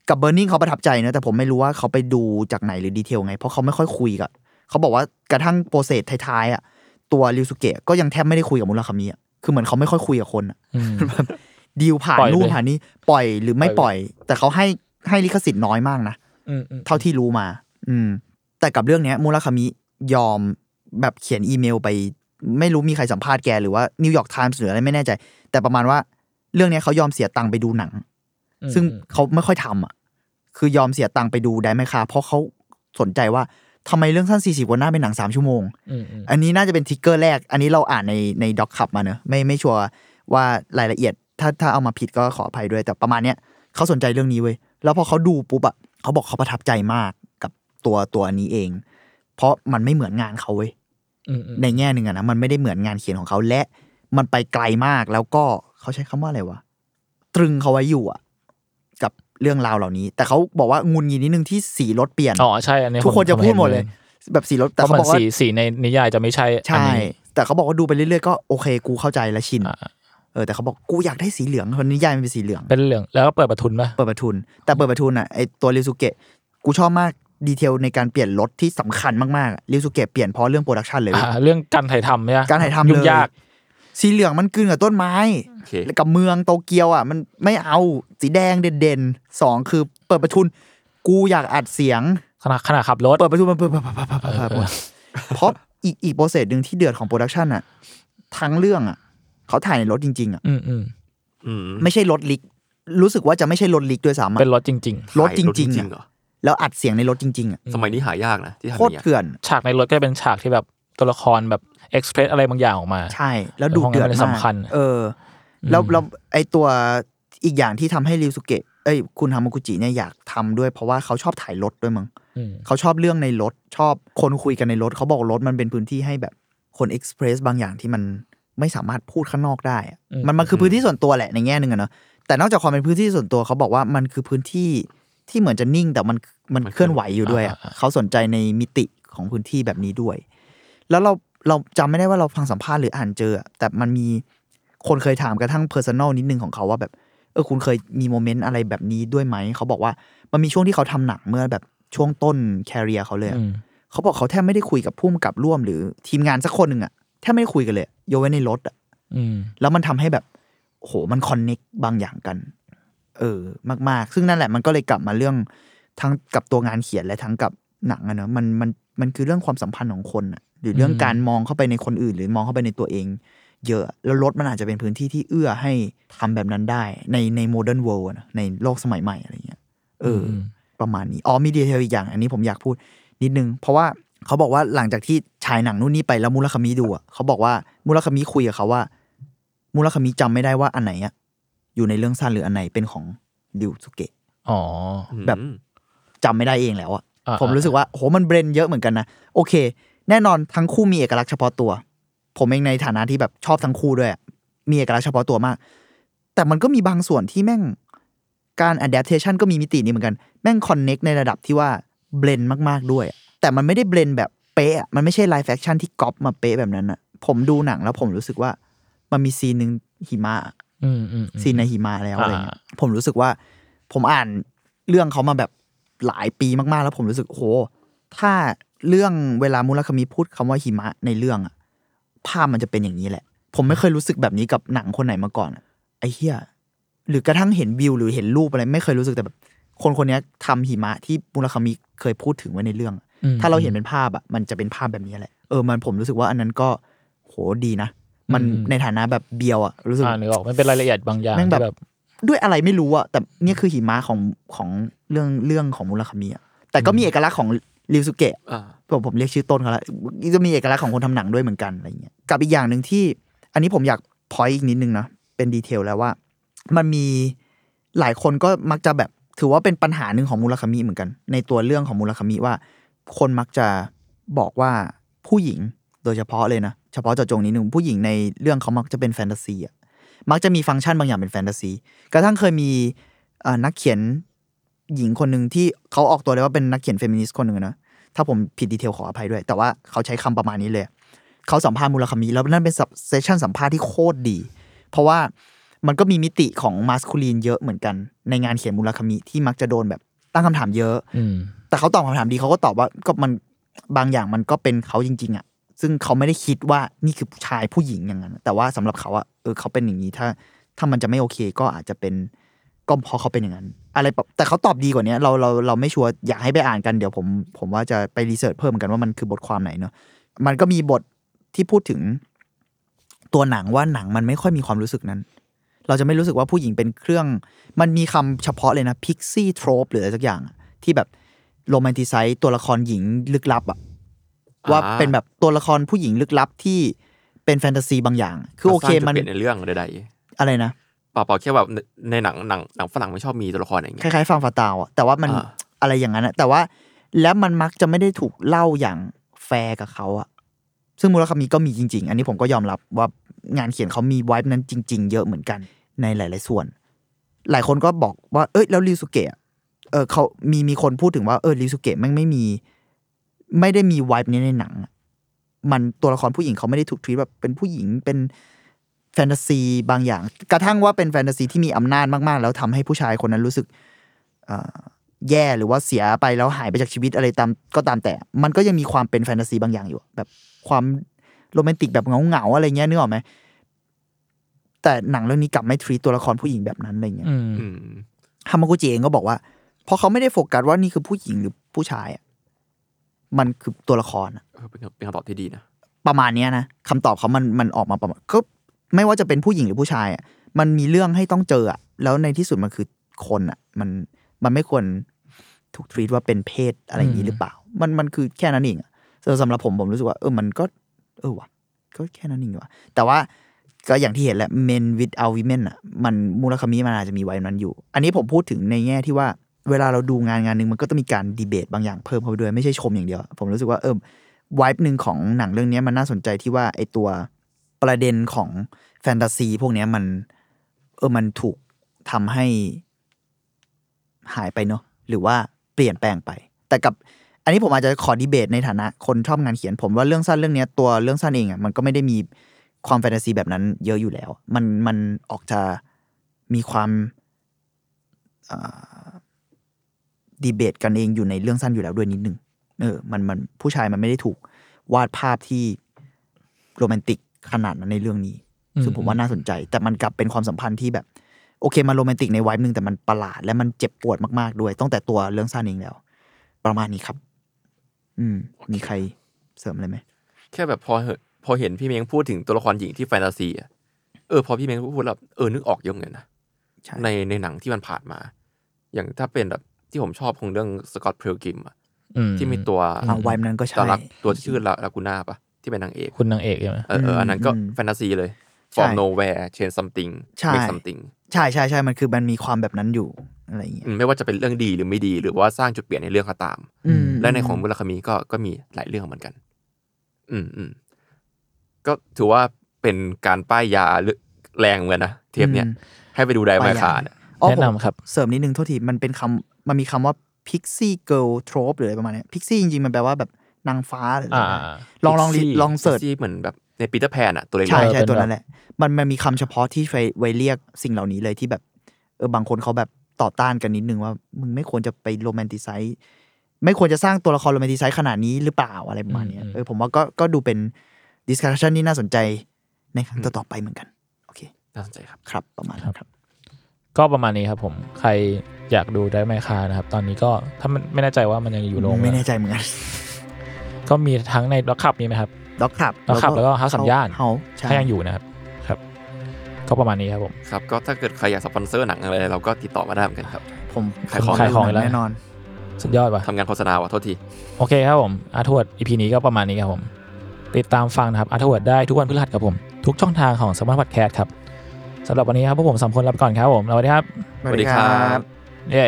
[0.10, 4.30] กับ Burning เขาประทับใจนะแต่ผมไม่รู้ว่าเขาไปดูจากไหนหรือ detail ไง เพราะเขาไม่ค่อยคุยกับ
[4.70, 6.62] เขาบอกว่ากระทั่ง process ท้ายๆอะ
[7.14, 11.26] ตัวริวสุเกะก็ยังแทบไม่ได้คุยกับมูราคามิอะคือเหมือนเขาไม่ค่อยคุยกับคนอะอืมแบบ
[11.82, 12.78] ดีลผ่านปล่อยนู่นเลยผ่านนี่
[13.10, 14.66] ปล่อยหรือไม่ปล่ล่อยแต่เขาให้
[15.10, 16.16] ให้ลิขสิทธิ์น้อยมากนะ
[16.50, 17.46] อืมอืมเท่าที่รู้มา
[17.90, 18.08] อืม
[18.60, 19.66] แต่กับเรื่องเนี้ยมูราคามิ
[20.14, 20.40] ยอม
[21.02, 21.90] แบบเขียนอีเมลไป
[22.60, 25.12] ไม่รู้มีใครสัมภาษณ์แกหรือว่า New York Times หรืออะไรไม่แน่ใจ
[25.52, 25.98] แต่ประมาณว่า
[26.56, 28.04] เรื่องเนี้ยเขายอมเสียตังค์ไปดูหนังอืม
[28.74, 29.94] ซึ่งเขาไม่ค่อยทำอะ
[30.58, 32.38] คือยอมเสียตังค์ไปดูได้ไหมคะเพราะเขา
[33.00, 33.44] สนใจว่า
[33.90, 35.62] ทำไมเรื่องสั้น40วันหน้าเป็นหนัง3ชั่วโมง
[35.92, 39.80] อืมอืมอันนี้น่าจะเป็นทริกเกอร์แรก อันนี้เราอ่านในในด็อกขับมาเนอะไม่ไม่ชัวร์
[40.34, 40.44] ว่า
[40.80, 43.38] รายละเอียด ถ้าถ้าเอามาผิดก็ขออภัยด้วย แต่ประมาณเนี้ย
[43.76, 47.12] เขาสนใจเรื่องนี้เว้ย แล้วพอเขาดูปุ๊บอะเขาบอกเขาประทับใจมาก
[47.44, 47.52] กับ
[47.86, 48.70] ตัวตัวอันนี้เอง
[49.36, 50.72] เพราะมันไม่เหมือนงานเขาเว้ย
[51.30, 53.62] อืมอืมในแง่หนึ่งอะนะมันไม่ได้เหมือนงานเขียนของเขาและ
[54.18, 55.44] มันไปไกลมากแล้วก็
[55.80, 56.60] เขาใช้คำว่าอะไรวะ
[57.36, 58.25] ตรึงเขาไว้อยู่อะกับ
[59.42, 63.88] เรื่องราวเหล่านี้ แต่เขาบอกว่าหงุดหงิดนิดนึงที่สีรถเปลี่ยนอ๋อใช่อันนี้ทุกคนผมจะพูดหมดผมเลยเห็น
[64.34, 69.76] แบบสีรถแต่แต่เขาเขาบบออกกว่าสีสีในนิยายจะไม่ใช่อันนี้ใช่แต่เขาบอกว่าดูไปเรื่อยๆก็โอเคกูเข้าใจและชินอ่า
[70.34, 76.14] เออแต่เขาบอกกูอยากได้สีเหลืองคนนิยายมันเป็นสีเหลืองเป็นเหลืองแล้วก็เปิดประทุนป่ะเปิดประทุน แต่เปิดประทุนอะไอตัวริวสุเกะ
[76.66, 77.12] กูชอบมาก
[77.48, 83.28] detail ในการเปลี่ยนรถที่สำคัญมากๆริวสุเกะเปลี่ยนเพราะเรื่อง production เลยเว้ยอ่าเรื่องการถ่ายทำเนี่ยการถ่ายทำเลยยุ่งยาก
[84.00, 85.14] สีเหลืองมันกลืนกับต้นไม้
[85.86, 87.80] แล้วกับเมืองโตเกียวอะ มันไม่เอา
[88.22, 90.46] สีแดงเด่นๆสองคือเปิดประทุน
[91.08, 92.02] กูอยากอัดเสียง
[92.44, 93.70] ขณะขณะขับรถเปิดประชุนมันเปิด
[95.36, 95.52] เพราะ
[95.84, 97.62] อีกอีก process หนึ่งที่เดือดของ production อะ
[98.38, 98.98] ทั้งเรื่องอะ
[99.48, 100.42] เขาถ่ายในรถจริง ๆ อะ
[101.84, 102.42] ไม่ใช่รถ rig
[103.02, 106.04] รู้สึกว่าจะไม่ใช่รถ rig ด้วยซ้ำเป็นรถจริง ๆ รถจริงๆอะ
[106.44, 110.66] แล้วอัดเสียงในรถจริง ๆอะสมัยนี้หายากนะที่ทำโคตรเถื่อน ฉากในรถก็เป็นฉากที่แบบ
[110.98, 111.62] ตัวละครแบบ
[111.96, 115.00] เอ็กซ์เพรสอะไรบางอย่างออกมา ใช่ แล้วดูเพราะงั้นเดือดมันมากสำคัญเออ
[115.72, 116.66] แล้วแล้วไอตัว
[117.46, 126.34] อีกอย่างที่ทำให้ริวสุเกะเอ้ยคุณฮามากุจิเนี่ยอยากทำด้วย เพราะว่าเขาชอบถ่ายรถด้วยมั้งอืมเขาชอบเรื่องในรถชอบคนคุยกันในรถเขาบอกรถมันเป็นพื้นที่ให้แบบ
[126.78, 128.02] คนเอ็กซ์เพรสบางอย่างที่มัน
[128.60, 131.92] ไม่สามารถพูดข้างนอกได้อะมันมันคือพื้นที่ส่วนตัวแหละในแง่หนึ่งอะเนาะ
[132.28, 134.70] แต่นอกจากความเป็นพื้นที่ส่วนตัวเขาบอกว่ามันคือพื้นที่
[135.30, 136.18] ที่เหมือนจะนิ่งแต่มัน
[136.56, 138.86] มันเคลื่อนไหวอยู่ด้วยอะเขาสนใจในมิติ
[139.16, 140.18] ของพื้นที่แบบนี้ด้วย
[140.90, 141.12] แล้วเรา
[141.48, 144.08] เราจำไม่ได้ว่าเราฟังสัมภาษณ์หรืออ่านเจออะแต่มันมี
[144.88, 146.92] คนเคยถามกระทั่ง personal นิดนึงของเขาว่าแบบ
[147.34, 149.92] เออคุณเคยมี moment อะไรแบบนี้ด้วยไหม เขาบอกว่า
[150.32, 151.64] มันมีช่วงที่เขาทำหนังเมื่อแบบ
[151.96, 152.38] ช่วงต้น
[152.68, 153.52] career เขาเลยอะอืม
[153.92, 156.92] เขาบอกเขาแทบไม่ได้คุยกับผู้กำกับร่วมหรือทีมงานสักคนหนึ่งอะ
[157.22, 158.76] แทบไม่ได้คุยกันเลยยกเว้นในรถอะ
[159.16, 160.26] อืมแล้วมันทำให้แบบ
[160.80, 162.38] โหมัน connect บางอย่างกัน
[163.20, 163.40] เออ
[163.90, 165.36] มาก ๆ ซึ่งนั่นแหละมันก็เลยกลับมาเรื่อง
[166.00, 167.52] ทั้งกับตัวงานเขียนและทั้งกับ
[167.88, 168.70] หนังอะเนอะมันมัน
[169.02, 173.06] มันคือเรื่องความสัมพันธ์ของคนอะหรือเรื่องอืมการมองเข้าไปในคนอื่น หรือมองเข้าไปในตัวเอง
[173.68, 175.74] เยอะแล้วรถมันอาจจะเป็นพื้นที่ที่เอื้อให้
[176.20, 179.60] ทำแบบนั้นได้ ในใน modern world ในโลกสมัยใหม่อะไรเงี้ย
[180.02, 180.42] เอออืม
[180.82, 182.76] ประมาณนี้อ๋อมี detail อีกอย่าง อันนี้ผมอยากพูด
[183.24, 183.86] นิดนึง เพราะว่า
[184.26, 187.54] เขาบอกว่าหลังจากที่ฉายหนังนู่นนี่ไปแล้วมูราคามิดูอะเขาบอกว่า
[187.88, 188.82] มูราคามิคุยกับเขาว่า
[189.76, 191.14] มูราคามิจำไม่ได้ว่าอันไหนอะ
[191.76, 193.04] อยู่ในเรื่องสั้นหรืออันไหนเป็นของ
[193.62, 194.12] ริวสุเกะ
[194.50, 194.60] อ๋อ
[195.28, 195.38] แบบ
[196.24, 199.06] จำไม่ได้เองแล้วอะอ่า ผมรู้สึกว่าโหมัน blend เยอะเหมือนกันนะ
[199.36, 199.54] โอเค
[200.10, 201.72] แน่นอนทั้งคู่มีเอกลักษณ์เฉพาะตัว
[202.38, 204.20] ผมเองในฐานะที่แบบชอบทั้งคู่ด้วยอะ
[204.70, 205.56] มีเอกลักษณ์เฉพาะตัวมาก
[206.36, 207.62] แต่มันก็มีบางส่วนที่แม่ง
[208.62, 211.70] การ adaptation ก็มีมิตินี้เหมือนกัน แม่ง connect ในระดับที่ว่า
[212.20, 218.52] blend มาก ๆ ด้วยอะแต่มันไม่ได้ blend แบบเป๊ะอะมันไม่ใช่ live action ที่ก๊อปมาเป๊ะแบบนั้นอะผมดูหนังแล้วผมรู้สึกว่า
[219.12, 219.72] มันมีซีนหนึ่ง
[220.10, 220.36] หิมะ
[220.84, 223.30] อืมอืมอืมซีนในหิมะแล้วอะไรเงี้ยอ่าผมรู้สึกว่า
[223.94, 224.28] ผมอ่าน
[224.90, 225.50] เรื่องเขามาแบบ
[226.08, 227.42] หลายปีมากๆ แล้วผมรู้สึกโห
[228.18, 228.32] ถ้า
[228.90, 231.54] เรื่องเวลามุราคามิพูดคำว่าหิมะในเรื่องอะ
[232.28, 233.24] ภาพมันจะเป็นอย่างนี้แหละ
[233.56, 235.64] ผมไม่เคยรู้สึกแบบนี้กับหนังคนไหนมาก่อนอะ
[236.00, 236.36] ไอ้เหี้ย
[237.10, 239.36] หรือกระทั่งเห็นวิวหรือเห็นรูปอะไร ไม่เคยรู้สึกแต่แบบ
[239.84, 241.72] คนคนนี้ทำหิมะที่มุราคามิ
[242.02, 246.70] เคยพูดถึงไว้ในเรื่องอะอืมถ้าเราเห็นเป็นภาพอะมันจะเป็นภาพแบบนี้แหละเออมันผมรู้สึกว่าอันนั้นก็
[247.30, 247.36] โห
[247.66, 247.90] ดีนะ
[248.34, 251.78] มันอืมในฐานะแบบเบียวอะรู้สึกอ่านึกออกมันเป็นรายละเอียดบางอย่างแม่งแบบที่แบบ
[252.28, 254.20] ด้วยอะไรไม่รู้อะแต่เนี่ยคือหิมะของ
[254.56, 254.70] ของ
[255.12, 257.48] เรื่องเรื่องของมูราคามิอะแต่ก็มีเอกลักษณ์ของ
[257.94, 259.84] ริวสุเกะอ่าผมผมเรียกชื่อต้นเขาละ
[260.36, 263.04] จะมีเอกลักษณ์ของคนทำหนังด้วยเหมือนกันอะไรเงี้ยกับอีกอย่างหนึ่งที่
[263.54, 264.00] อันนี้ผมอยาก
[264.34, 265.06] พอยอีกนิดนึงนะ
[265.36, 266.12] เป็นดีเทลแล้วว่า
[266.76, 267.06] มันมี
[268.00, 269.10] หลายคนก็มักจะแบบ
[269.40, 272.54] ถือว่าเป็นปัญหาหนึ่งของมูราคามิเหมือนกัน ในตัวเรื่องของมูราคามิว่า
[273.18, 273.68] คนมักจะ
[274.40, 274.72] บอกว่า
[275.28, 275.60] ผู้หญิง
[276.04, 278.10] โดยเฉพาะเลยนะ เฉพาะเจาะจงนิดนึงผู้หญิงใน
[278.42, 279.74] เรื่องเขามักจะเป็นแฟนตาซีอะ
[280.32, 281.72] มักจะมีฟังก์ชันบางอย่างเป็นแฟนตาซี
[282.14, 282.70] กระทั่งเคยมี
[283.44, 284.00] เอ่อนักเขียน
[284.96, 287.76] หญิงคนหนึ่งที่เขาออกตัวเลยว่าเป็นนักเขียนเฟมินิสต์คนหนึ่งอะนะ
[288.16, 290.86] ถ้าผมผิด detail ขออภัยด้วย แต่ว่าเขาใช้คำประมาณนี้เลย
[291.48, 292.74] เขาสัมภาษณ์มูราคามิแล้วนั่นเป็น
[293.08, 294.38] session สัมภาษณ์ที่โคตรดี
[294.92, 295.20] เพราะว่า
[295.88, 297.96] มันก็มีมิติของ masculine เยอะเหมือนกัน
[298.30, 300.02] ในงานเขียนมูลคามิที่มักจะโดนแบบ
[300.34, 301.36] ตั้งคำถามเยอะ อืม
[301.70, 303.32] แต่เขาตอบคำถามดีเขาก็ตอบว่าก็มัน
[303.98, 305.46] บางอย่างมันก็เป็นเขาจริง ๆอะ
[305.82, 310.28] ซึ่งเขาไม่ได้คิดว่านี่คือชายผู้หญิงอย่างนั้น แต่ว่าสำหรับเขาอะเออเขาเป็นอย่างนี้ถ้า
[310.78, 312.14] ถ้ามันจะไม่โอเคก็อาจจะเป็น
[312.90, 314.08] ก็เพราะเขาเป็นอย่างนั้น อะไร
[314.38, 317.26] แต่เขาตอบดีกว่านี้เราเราเราไม่ชัวร์อยากให้ไปอ่านกันเดี๋ยวผม
[317.58, 319.94] ผมว่าจะไปรีเสิร์ชเพิ่มกันว่ามันคือบทความไหนเนาะ
[320.46, 321.02] มันก็มีบท
[321.56, 322.00] ที่พูดถึง
[323.34, 325.20] ตัวหนังว่าหนังมันไม่ค่อยมีความรู้สึกนั้น
[325.88, 327.26] เราจะไม่รู้สึกว่าผู้หญิงเป็นเครื่อง
[327.80, 330.42] มันมีคำเฉพาะเลยนะพิกซี่โทรปหรืออะไรสักอย่าง
[330.84, 331.08] ที่แบบ
[331.70, 333.02] โรแมนติไซต์ตัวละครหญิง
[333.34, 333.78] ลึกลับอะ
[334.72, 336.80] ว่าเป็นแบบตัวละครผู้หญิงลึกลับที่
[337.46, 339.84] เป็นแฟนตาซีบางอย่าง คือโอเคสร้างจุดมันเปลี่ยนในเรื่องใด
[340.40, 341.78] อะไรนะๆเปล่าๆแค่แบบใน
[342.12, 345.46] ในหนังหนังหนังฝรั่งไม่ชอบมีตัวละครอย่างคเงี้ยล้ายๆฟังฟาตาวอะแต่ว่ามันอ่า
[345.82, 346.62] อะไรอย่างนั้นอะแต่ว่า
[347.22, 348.98] แล้วมันมักจะไม่ได้ถูกเล่าอย่าง
[349.46, 350.28] แฟร์กับเขาอะ
[351.00, 353.08] ซึ่งมูราคามิก็มีจริง ๆ อันนี้ผมก็ยอมรับว่า
[353.58, 355.60] งานเขียนเขามีไวท์นั้นจริง ๆ เยอะเหมือนกัน
[356.02, 356.66] ในหลาย ๆ ส่วน
[357.52, 359.40] หลายคนก็บอกว่าเอ้ยแล้วริวสุเกะอะ
[359.92, 362.44] เออเขามีมีคนพูดถึงว่าเออริวสุเกะแม่งไม่มี
[363.60, 364.92] ไม่ได้มีไวท์นี้ในหนังอะ
[365.72, 368.18] มันตัวละครผู้หญิงเขาไม่ได้ถูก treat แบบเป็นผู้หญิงเป็น
[369.14, 369.60] แฟนตาซี
[369.92, 370.22] บางอย่าง
[370.52, 373.66] กระทั่งว่าเป็นแฟนตาซีที่มีอำนาจมากๆ แล้วทำให้ผู้ชายคนนั้นรู้สึก
[374.48, 374.78] เอ่อ
[375.30, 380.28] แย่หรือว่าเสียไปแล้วหายไปจากชีวิตอะไรตามก็ตามแต่ มันก็ยังมีความเป็นแฟนตาซีบางอย่างอยู่ แบบ
[380.68, 380.84] ความ
[381.54, 383.18] โรแมนติกแบบเหงาๆอะไรเงี้ยนึกออกไหม
[384.84, 387.94] แต่หนังเรื่องนี้กลับไม่ทรีตตัวละครผู้หญิงแบบนั้นอะไรเงี้ยอืมอืม
[388.50, 389.36] ฮามากุจิเองก็บอกว่า
[389.86, 392.24] เพราะเขาไม่ได้โฟกัสว่านี่คือผู้หญิงหรือผู้ชายอะ
[393.40, 395.64] มันคือตัวละครอะเออเป็นเป็นคำตอบที่ดีนะ
[396.08, 398.40] ประมาณเนี้ยนะคำตอบเขามันมันออกมาประมาณก็
[398.96, 400.22] ไม่ว่าจะเป็นผู้หญิงหรือผู้ชายอะ
[400.60, 402.86] มันมีเรื่องให้ต้องเจออะแล้วในที่สุดมันคือ
[403.28, 403.90] คนอะมัน
[404.44, 404.84] มันไม่ควร
[405.76, 408.90] ถูกทรีตว่าเป็นเพศอะไรอย่างนี้หรือเปล่า มันมันคือแค่นั้นเองอะ
[409.24, 410.64] ส่วนสำหรับผมผมรู้สึกว่าเออมันก็
[411.20, 411.48] เออว่ะ
[411.96, 413.18] ก็แค่นั้นเองว่ะแต่ว่า
[413.88, 419.28] ก็อย่างที่เห็นแหละ men without women อะมันมูลคามิมันอาจจะมีไว้นั้นอยู่ อันนี้ผมพูดถึงในแง่ที่ว่า
[419.70, 423.96] เวลาเราดูงานงานหนึ่งมันก็ต้องมีการดีเบตบางอย่างเพิ่มเข้าไปด้วยไม่ใช่ชมอย่างเดียว ผมรู้สึกว่าเออ
[424.60, 427.08] วายหนึ่งของหนังเรื่องนี้มันน่าสนใจที่ว่าไอตัว
[427.84, 428.50] ประเด็นของ
[429.02, 430.04] แฟนตาซีพวกนี้มัน
[430.98, 431.58] เออมันถูก
[432.12, 432.46] ทำให้
[434.36, 435.36] หายไปเนอะหรือว่า
[435.76, 436.32] เปลี่ยนแปลงไป
[436.70, 436.94] แต่กับ
[437.44, 442.18] อันนี้ผมอาจจะขอดีเบตในฐานะ คนชอบงานเขียน ผมว่าเรื่องสั้นเรื่องนี้ตัวเรื่องสั้นเองอะมันก็ไม่ได้มี
[442.88, 444.98] ความแฟนตาซีแบบนั้น เยอะอยู่แล้ว มันมัน
[445.32, 445.60] ออกจะ
[446.54, 446.90] มีความ
[450.46, 452.36] ดีเบตกันเองอยู่ในเรื่องสั้นอยู่แล้วด้วยนิดนึง
[452.82, 454.38] เออมันมันผู้ชายมันไม่ได้ถูก
[454.94, 455.64] วาดภาพที่
[456.78, 457.20] โรแมนติก
[457.52, 458.36] ขนาดนั้นในเรื่องนี้
[458.76, 461.06] อืมซึ่งผมว่าน่าสนใจ แต่มันกลับเป็นความสัมพันธ์ที่แบบ
[461.62, 465.96] โอเคมันโรแมนติกในไวบ์หนึ่งแต่มันประหลาดและมันเจ็บปวดมากๆด้วยตั้งแต่ตัวเรื่องสั้นเองแล้ว
[466.66, 467.18] ประมาณนี้ครับ
[468.20, 468.38] อืม
[468.74, 468.94] มีใคร
[469.60, 469.98] เสริมอะไรไหม
[470.54, 473.70] แค่แบบพอเหอะพอเห็นพี่เม้งพูดถึงตัวละครหญิงที่แฟนตาซีอะ
[474.30, 476.26] เออพอพี่เม้งพูดแล้วเออนึกออกเยอะเหมือนกันนะ
[476.84, 478.20] ใช่ในในหนังที่มันผ่านมา
[478.94, 479.62] อย่างถ้าเป็นแบบ
[479.96, 481.76] ที่ผมชอบของเรื่องสกอตเพลกิมอะ
[482.18, 488.30] อืที่มีตัวอ่าไวบ์นั้นก็ตาใช่ลักตัวที่ชื่อลาลากูน่าปะที่เป็นนางเอก คุณนางเอกใช่ไหมเออเอออันนั้นก็อืมแฟนตาซีเลย
[488.74, 491.00] ใช่ from nowhere change something ใช่ make something
[491.34, 493.08] ใช่ใช่ใช่มันคือมันมีความแบบนั้นอยู่
[493.50, 499.34] อะไรอย่างเงี้ยอืมไม่ว่าจะเป็นเรื่องดีหรือไม่ดี หรือว่าสร้างจุดเปลี่ยนในเรื่องก็ตามอืมและในของมุราคามิก็ก็มีหลายเรื่องเหมือนกัน
[500.32, 500.70] อืมอืม
[501.88, 502.42] ก็ถือว่า
[502.82, 502.96] เป็น
[503.28, 504.20] การป้ายยาเรื่อง
[504.60, 510.14] แรงเหมือนกันนะเทปเนี้ยอืมให้ไปดูไดมาคาเนี่ยอ๋อแนะผมนำครับ เสริมนิดนึงโทษทีมันเป็นคำ มันมีคำว่า
[510.48, 513.30] pixie girl trope หรืออะไรประมาณเนี้ย pixie จริงๆ มันแปลว่าแบบ
[513.68, 514.62] นางฟ้าหรืออะไรอ่านะ
[515.06, 518.44] ลองลอง Pixie ลอง search ที่เหมือนแบบในปีเตอร์แพนอะตัวเล็กๆใช่เออใช่เป็นตัวนั้นแบบแหละ
[518.82, 521.62] มันมันมีคำเฉพาะที่ไว้ไว้เรียกสิ่งเหล่านี้เลยที่แบบ
[522.18, 522.90] เออบางคนเขาแบบ
[523.22, 524.12] ต่อต้านกันนิดนึงว่า
[524.42, 525.96] มึงไม่ควรจะไป romanticize
[526.66, 530.58] ไม่ควรจะสร้างตัวละคร romanticize ขนาดนี้หรือเปล่าอะไรประมาณเนี้ยอืมเออผมว่าก็ก็ดูเป็น
[531.30, 532.18] discussion ที่น่าสนใจ
[532.96, 533.88] ในครั้งต่อๆไปเหมือนกัน
[534.28, 534.42] โอเค
[534.76, 536.08] น่าสนใจครับ ครับ ประมาณนั้นครับ
[536.98, 538.10] ก็ประมาณนี้ครับผมใคร
[538.72, 540.32] อยากดูได้ไหมคานะครับ ตอนนี้ก็
[540.62, 542.64] ถ้ามันไม่แน่ใจว่ามันยังอยู่โรงไม่ไหมแน่ใจเหมือนกัน
[543.90, 545.30] ก็มีทั้งในล็อกขับมีไหมครับ
[545.62, 548.24] ด็อกขับด็อกขับแล้วก็ House สามย่านเฮาใช่ถ้ายังอยู่นะครับ
[548.68, 548.80] ครับ
[549.68, 553.44] ก็ประมาณนี้ครับผมครับก็ถ้าเกิดใครอยากสปอนเซอร์หนังอะไรเราก็ติดต่อมาได้เหมือนกันครับ
[553.74, 555.10] ผมขายของผมขายของดูหนัแล้วแน่นอน
[555.84, 557.14] สุดยอดว่ะทำงานโฆษณาว่ะโทษที
[557.58, 559.82] โอเคครับผมอาร์ทวดอีพีนี้ก็ประมาณนี้ครับผม
[560.58, 564.30] ติดตามฟังนะครับอาร์ทวดได้ทุกวันพฤหัสครับผม ทุกช่องทางของสมาร์ทพอดแคสต์ครับ
[565.08, 567.04] สำหรับวันนี้ครับพวกผมสามคนลาไปก่อนครับผมสวัสดีครับ
[567.44, 568.20] สวัสดีครับ
[568.72, 568.88] เย้